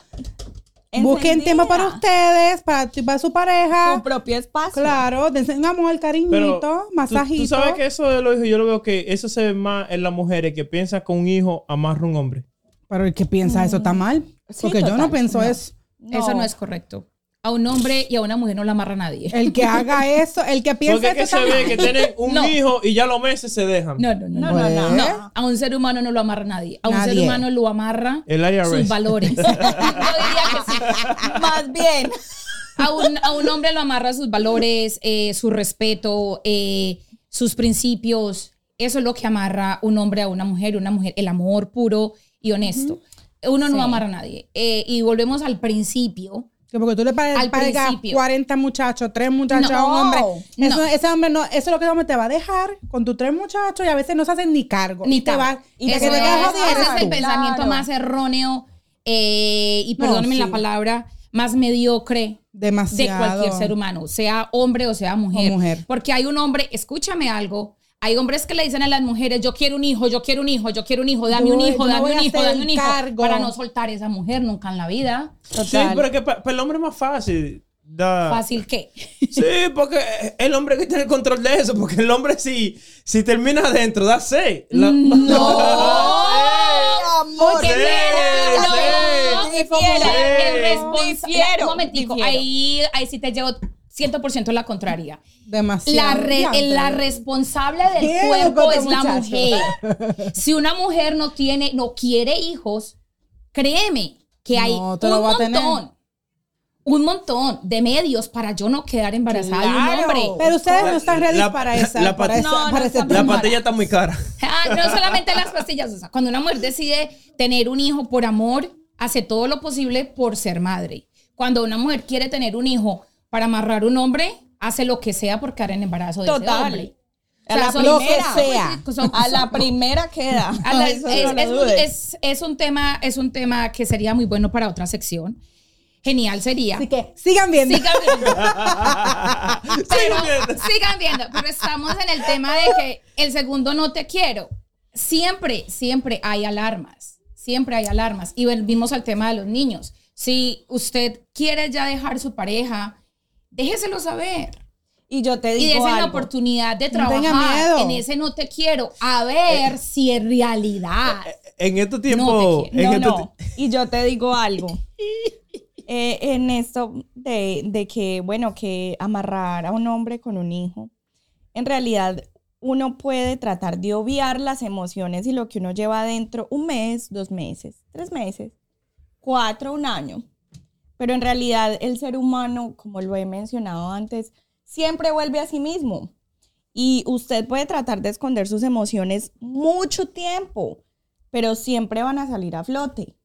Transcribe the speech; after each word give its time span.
busquen 1.01 1.43
tiempo 1.43 1.67
para 1.67 1.85
encendida, 1.85 2.09
ustedes, 2.11 2.63
para, 2.63 2.89
para 3.05 3.19
su 3.19 3.33
pareja. 3.33 3.95
Su 3.95 4.03
propio 4.03 4.37
espacio. 4.37 4.81
Claro, 4.81 5.29
dense 5.31 5.57
un 5.57 5.65
amor, 5.65 5.99
cariñito, 5.99 6.31
Pero 6.31 6.59
tú- 6.59 6.95
masajito. 6.95 7.43
Tú, 7.43 7.47
sabes 7.47 7.73
que 7.73 7.85
eso 7.85 8.07
de 8.07 8.21
los 8.21 8.35
hijos, 8.35 8.47
yo 8.47 8.57
lo 8.57 8.65
veo 8.65 8.81
que 8.81 9.05
eso 9.09 9.27
se 9.27 9.41
ve 9.47 9.53
más 9.53 9.87
en 9.91 10.03
las 10.03 10.13
mujeres 10.13 10.53
que 10.53 10.63
piensan 10.65 11.01
que 11.05 11.11
un 11.11 11.27
hijo 11.27 11.65
amarra 11.67 12.01
a 12.03 12.09
un 12.09 12.15
hombre. 12.15 12.45
Pero 12.87 13.05
el 13.05 13.13
que 13.13 13.25
piensa 13.25 13.65
eso 13.65 13.77
está 13.77 13.93
mal. 13.93 14.23
Sí, 14.49 14.59
Porque 14.61 14.81
yo 14.81 14.89
no 14.89 14.95
total. 15.05 15.11
pienso 15.11 15.39
No. 15.39 15.43
eso. 15.45 15.73
Eso 16.11 16.33
no 16.35 16.43
es 16.43 16.53
correcto. 16.55 17.07
A 17.45 17.51
un 17.51 17.67
hombre 17.67 18.07
y 18.09 18.15
a 18.15 18.21
una 18.21 18.37
mujer 18.37 18.55
no 18.55 18.63
la 18.63 18.71
amarra 18.71 18.95
nadie. 18.95 19.29
El 19.31 19.53
que 19.53 19.63
haga 19.65 20.07
eso, 20.23 20.43
el 20.43 20.63
que 20.63 20.73
piensa 20.73 20.95
Porque 20.95 21.09
es 21.21 21.29
que 21.29 21.37
se 21.37 21.43
ve 21.43 21.65
que 21.65 21.77
tienen 21.77 22.09
un 22.17 22.33
No. 22.33 22.47
hijo 22.47 22.79
y 22.83 22.95
ya 22.95 23.05
los 23.05 23.21
meses 23.21 23.53
se 23.53 23.67
dejan. 23.67 23.97
No, 23.99 24.15
no, 24.15 24.27
no. 24.27 24.39
No, 24.39 24.51
no. 24.51 24.69
no, 24.69 24.89
no. 24.89 24.95
No. 24.95 25.31
A 25.35 25.45
un 25.45 25.55
ser 25.55 25.75
humano 25.75 26.01
no 26.01 26.11
lo 26.11 26.19
amarra 26.21 26.43
nadie. 26.43 26.79
A 26.81 26.89
un 26.89 26.95
Nadie. 26.95 27.13
ser 27.13 27.21
humano 27.23 27.51
lo 27.51 27.67
amarra 27.67 28.23
El 28.25 28.41
IRS. 28.41 28.69
sus 28.69 28.87
valores. 28.87 29.29
Yo 29.35 29.43
diría 29.43 30.43
que 30.65 30.71
sí. 30.71 30.77
Más 31.39 31.71
bien. 31.71 32.09
A 32.77 32.91
un, 32.91 33.17
a 33.21 33.31
un 33.33 33.47
hombre 33.47 33.73
lo 33.73 33.79
amarra 33.81 34.11
sus 34.13 34.29
valores, 34.31 34.99
eh, 35.03 35.33
su 35.35 35.51
respeto, 35.51 36.41
eh, 36.45 36.99
sus 37.29 37.53
principios. 37.53 38.53
Eso 38.79 38.97
es 38.97 39.03
lo 39.05 39.13
que 39.13 39.27
amarra 39.27 39.77
un 39.83 39.99
hombre 39.99 40.23
a 40.23 40.27
una 40.27 40.45
mujer, 40.45 40.75
una 40.77 40.89
mujer, 40.89 41.13
el 41.15 41.27
amor 41.27 41.69
puro 41.69 42.13
y 42.41 42.53
honesto. 42.53 42.99
Uno 43.47 43.69
no 43.69 43.83
amarra 43.83 44.07
a 44.07 44.09
nadie. 44.09 44.49
Eh, 44.55 44.83
y 44.87 45.03
volvemos 45.03 45.43
al 45.43 45.59
principio 45.59 46.49
Porque 46.79 46.95
tú 46.95 47.03
le 47.03 47.13
pagas 47.13 47.47
principio. 47.49 48.13
40 48.15 48.55
muchachos, 48.57 49.11
3 49.13 49.31
muchachos 49.31 49.71
a 49.71 49.85
un 49.85 49.93
hombre. 49.93 50.21
Eso, 50.57 50.77
no. 50.77 50.85
Ese 50.85 51.07
hombre 51.07 51.29
no, 51.29 51.43
eso 51.45 51.55
es 51.57 51.67
lo 51.67 51.79
que 51.79 51.85
ese 51.85 51.91
hombre 51.91 52.05
te 52.05 52.15
va 52.15 52.25
a 52.25 52.29
dejar 52.29 52.77
con 52.89 53.05
tus 53.05 53.17
tres 53.17 53.33
muchachos 53.33 53.85
y 53.85 53.89
a 53.89 53.95
veces 53.95 54.15
no 54.15 54.25
se 54.25 54.31
hacen 54.31 54.53
ni 54.53 54.67
cargo. 54.67 55.05
Ni 55.05 55.21
te 55.21 55.35
va, 55.35 55.59
y 55.77 55.91
Eso 55.91 55.99
que 56.05 56.09
te 56.11 56.17
es, 56.17 56.21
quedas 56.23 56.47
jodido 56.47 56.65
ese 56.65 56.81
es 56.81 56.87
el 56.89 56.99
tú. 57.03 57.09
pensamiento 57.09 57.55
Claro. 57.55 57.69
más 57.69 57.89
erróneo 57.89 58.65
eh, 59.05 59.83
y 59.85 59.95
perdónenme 59.95 60.35
sí. 60.35 60.41
la 60.41 60.47
palabra, 60.47 61.07
más 61.31 61.55
mediocre 61.55 62.39
de 62.53 62.71
cualquier 62.71 63.53
ser 63.53 63.71
humano, 63.73 64.07
sea 64.07 64.49
hombre 64.51 64.87
o 64.87 64.93
sea 64.93 65.15
mujer. 65.15 65.51
O 65.51 65.55
mujer. 65.55 65.83
Porque 65.87 66.13
hay 66.13 66.25
un 66.25 66.37
hombre, 66.37 66.69
escúchame 66.71 67.29
algo, 67.29 67.75
hay 68.05 68.17
hombres 68.17 68.45
que 68.45 68.53
le 68.53 68.63
dicen 68.63 68.83
a 68.83 68.87
las 68.87 69.01
mujeres, 69.01 69.41
yo 69.41 69.53
quiero 69.53 69.75
un 69.77 69.83
hijo, 69.83 70.07
yo 70.07 70.21
quiero 70.21 70.41
un 70.41 70.47
hijo, 70.49 70.69
yo 70.69 70.85
quiero 70.85 71.01
un 71.01 71.09
hijo, 71.09 71.27
dame 71.27 71.49
Yo- 71.49 71.55
un 71.55 71.61
hijo, 71.61 71.87
dame 71.87 72.13
un 72.13 72.19
hijo, 72.23 72.41
dame 72.41 72.61
un 72.61 72.69
hijo, 72.69 72.83
cargo. 72.83 73.15
para 73.23 73.39
no 73.39 73.51
soltar 73.51 73.89
a 73.89 73.91
esa 73.93 74.09
mujer 74.09 74.43
nunca 74.43 74.69
en 74.69 74.77
la 74.77 74.87
vida. 74.87 75.33
Sí, 75.49 75.77
pero 75.95 76.11
que 76.11 76.21
pa- 76.21 76.43
para 76.43 76.53
el 76.53 76.59
hombre 76.59 76.77
es 76.77 76.81
más 76.83 76.95
fácil. 76.95 77.63
Da- 77.87 78.29
Fácil 78.31 78.65
que. 78.67 78.91
Sí, 79.31 79.69
porque 79.75 79.99
el 80.39 80.53
hombre 80.55 80.77
que 80.77 80.85
tiene 80.87 81.03
el 81.03 81.09
control 81.09 81.41
de 81.43 81.55
eso, 81.55 81.73
porque 81.75 81.95
el 82.01 82.09
hombre 82.11 82.37
si, 82.39 82.79
si 83.03 83.23
termina 83.23 83.61
adentro, 83.61 84.05
da 84.05 84.19
seis. 84.19 84.63
La- 84.69 84.91
Porque 87.37 87.67
Sí, 87.67 87.73
sí. 87.73 87.79
no, 89.35 89.51
Difiero. 89.51 90.05
el 90.05 90.53
Sí. 90.55 90.59
responsable. 90.61 91.63
Un 91.63 91.65
momentico, 91.65 92.15
ahí, 92.23 92.81
ahí 92.93 93.07
sí 93.07 93.19
te 93.19 93.31
llevo 93.31 93.49
100% 93.97 94.51
la 94.51 94.63
contraria. 94.65 95.19
Demasiado. 95.45 96.19
La, 96.19 96.23
re- 96.23 96.61
la 96.69 96.89
responsable 96.91 97.83
del 97.93 97.99
¿Quién 98.01 98.27
cuerpo 98.27 98.71
es 98.71 98.85
la 98.85 99.03
mujer. 99.03 99.59
Si 100.33 100.53
una 100.53 100.73
mujer 100.73 101.15
no 101.15 101.31
tiene, 101.31 101.71
no 101.73 101.93
quiere 101.95 102.37
hijos, 102.39 102.97
créeme 103.51 104.17
que 104.43 104.59
hay 104.59 104.73
No, 104.73 104.93
un 105.01 105.21
montón, 105.21 105.91
un 106.83 107.03
montón 107.03 107.59
de 107.63 107.81
medios 107.81 108.27
para 108.29 108.51
yo 108.51 108.69
no 108.69 108.85
quedar 108.85 109.15
embarazada 109.15 109.61
de 109.61 109.67
un 109.69 110.03
hombre. 110.03 110.21
Pero 110.37 110.55
ustedes 110.57 110.83
no 110.83 110.97
están 110.97 111.19
ready 111.19 111.37
La- 111.37 111.51
para 111.51 111.75
esa. 111.75 112.01
la 112.01 112.15
para 112.15 112.33
pat- 112.35 112.39
esa- 112.41 112.49
No, 112.51 112.65
no 112.65 112.71
para 112.71 113.13
La 113.21 113.25
pastilla 113.25 113.57
está 113.59 113.71
muy 113.71 113.87
cara. 113.87 114.17
Ah, 114.41 114.75
no 114.75 114.83
solamente 114.89 115.33
las 115.35 115.47
pastillas, 115.51 115.91
o 115.91 115.97
sea, 115.99 116.09
cuando 116.09 116.29
una 116.29 116.39
mujer 116.39 116.59
decide 116.59 117.09
tener 117.37 117.67
un 117.69 117.79
hijo 117.79 118.07
por 118.09 118.25
amor, 118.25 118.71
hace 118.97 119.21
todo 119.21 119.47
lo 119.47 119.59
posible 119.61 120.05
por 120.05 120.35
ser 120.37 120.59
madre. 120.59 121.07
Cuando 121.35 121.63
una 121.63 121.77
mujer 121.77 122.03
quiere 122.05 122.29
tener 122.29 122.55
un 122.55 122.65
hijo 122.67 123.05
para 123.35 123.45
amarrar 123.45 123.83
un 123.83 123.97
hombre, 123.97 124.31
hace 124.61 124.85
lo 124.85 125.01
que 125.01 125.11
sea 125.11 125.41
por 125.41 125.55
quedar 125.55 125.71
en 125.71 125.83
embarazo 125.83 126.23
de 126.23 126.29
ese 126.29 126.39
Total. 126.39 126.63
hombre. 126.63 126.95
A 127.49 127.57
la 127.57 127.65
lo 127.81 127.99
que 127.99 128.05
primera. 128.05 128.33
sea. 128.33 128.81
son- 128.93 129.11
A 129.13 129.27
la 129.27 129.51
primera 129.51 130.07
queda. 130.07 130.53
a 130.63 130.73
la- 130.73 130.87
Eso 130.89 131.05
es, 131.09 131.25
no 131.25 131.33
lo 131.33 131.65
es 131.65 132.41
un, 132.41 132.49
es- 132.53 132.57
tema, 132.57 132.97
es 133.03 133.17
un 133.17 133.31
tema 133.33 133.73
que 133.73 133.85
sería 133.85 134.13
muy 134.13 134.23
bueno 134.23 134.53
para 134.53 134.69
otra 134.69 134.87
sección. 134.87 135.37
Genial 136.01 136.41
sería. 136.41 136.77
Así 136.77 136.87
que 136.87 137.11
sigan 137.17 137.51
viendo. 137.51 137.75
Sigan 137.75 137.93
viendo. 138.05 138.35
Pero, 139.89 140.15
Sigan 140.15 140.23
viendo. 140.47 140.63
sigan 140.63 140.99
viendo. 140.99 141.25
Pero 141.33 141.47
estamos 141.49 141.91
en 142.01 142.09
el 142.17 142.25
tema 142.25 142.53
de 142.55 142.61
que 142.77 143.01
el 143.17 143.33
segundo 143.33 143.73
no 143.73 143.91
te 143.91 144.07
quiero. 144.07 144.47
Siempre, 144.93 145.65
siempre 145.67 146.21
hay 146.23 146.45
alarmas. 146.45 147.17
Siempre 147.35 147.75
hay 147.75 147.85
alarmas. 147.87 148.31
Y 148.37 148.45
volvimos 148.45 148.93
al 148.93 149.03
tema 149.03 149.27
de 149.27 149.35
los 149.35 149.45
niños. 149.45 149.93
Si 150.13 150.63
usted 150.69 151.19
quiere 151.33 151.69
ya 151.69 151.85
dejar 151.87 152.17
su 152.19 152.33
pareja, 152.33 153.03
déjeselo 153.55 153.99
saber. 153.99 154.49
Y 155.07 155.21
yo 155.21 155.39
te 155.39 155.55
Y 155.57 155.65
digo 155.67 155.83
dése 155.85 155.95
la 155.95 155.97
algo. 155.97 156.09
oportunidad 156.09 156.77
de 156.77 156.89
No 156.89 157.07
tenga 157.07 157.21
trabajar 157.29 157.55
miedo. 157.75 157.77
en 157.79 157.91
ese 157.91 158.15
no 158.15 158.33
te 158.33 158.47
quiero. 158.47 158.91
A 158.99 159.23
ver 159.23 159.77
si 159.77 160.11
en 160.11 160.27
realidad. 160.29 161.21
En 161.57 161.77
estos 161.77 161.99
No 161.99 162.01
te 162.01 162.07
tiempos. 162.09 162.69
quiero. 162.71 162.91
en 162.95 163.01
No, 163.01 163.09
no. 163.17 163.35
Y 163.55 163.69
yo 163.69 163.87
te 163.87 164.03
digo 164.03 164.33
algo. 164.35 164.67
Eh, 165.87 166.33
en 166.33 166.49
esto 166.49 166.93
de, 167.13 167.61
de 167.65 167.85
que, 167.87 168.19
bueno, 168.21 168.55
que 168.55 168.95
amarrar 168.99 169.67
a 169.67 169.71
un 169.71 169.85
hombre 169.85 170.19
con 170.19 170.35
un 170.35 170.51
hijo, 170.51 170.89
en 171.53 171.63
realidad 171.67 172.23
uno 172.59 172.97
puede 172.97 173.37
tratar 173.37 173.77
de 173.77 173.93
obviar 173.93 174.39
las 174.41 174.63
emociones 174.63 175.27
y 175.27 175.31
lo 175.31 175.47
que 175.47 175.59
uno 175.59 175.69
lleva 175.69 176.01
adentro 176.01 176.47
un 176.49 176.65
mes, 176.65 177.11
dos 177.11 177.29
meses, 177.29 177.83
tres 177.91 178.11
meses, 178.11 178.53
cuatro, 179.19 179.73
un 179.73 179.85
año. 179.85 180.23
Pero 180.97 181.13
en 181.13 181.21
realidad 181.21 181.77
el 181.81 181.97
ser 181.97 182.17
humano, 182.17 182.75
como 182.75 183.01
lo 183.01 183.15
he 183.15 183.25
mencionado 183.25 183.89
antes, 183.91 184.31
siempre 184.63 185.11
vuelve 185.11 185.39
a 185.39 185.47
sí 185.47 185.59
mismo. 185.59 186.13
Y 186.73 187.03
usted 187.07 187.47
puede 187.47 187.65
tratar 187.65 188.01
de 188.01 188.09
esconder 188.09 188.47
sus 188.47 188.63
emociones 188.63 189.31
mucho 189.39 190.07
tiempo, 190.09 190.83
pero 191.31 191.55
siempre 191.55 192.03
van 192.03 192.19
a 192.19 192.27
salir 192.27 192.55
a 192.55 192.63
flote. 192.63 193.17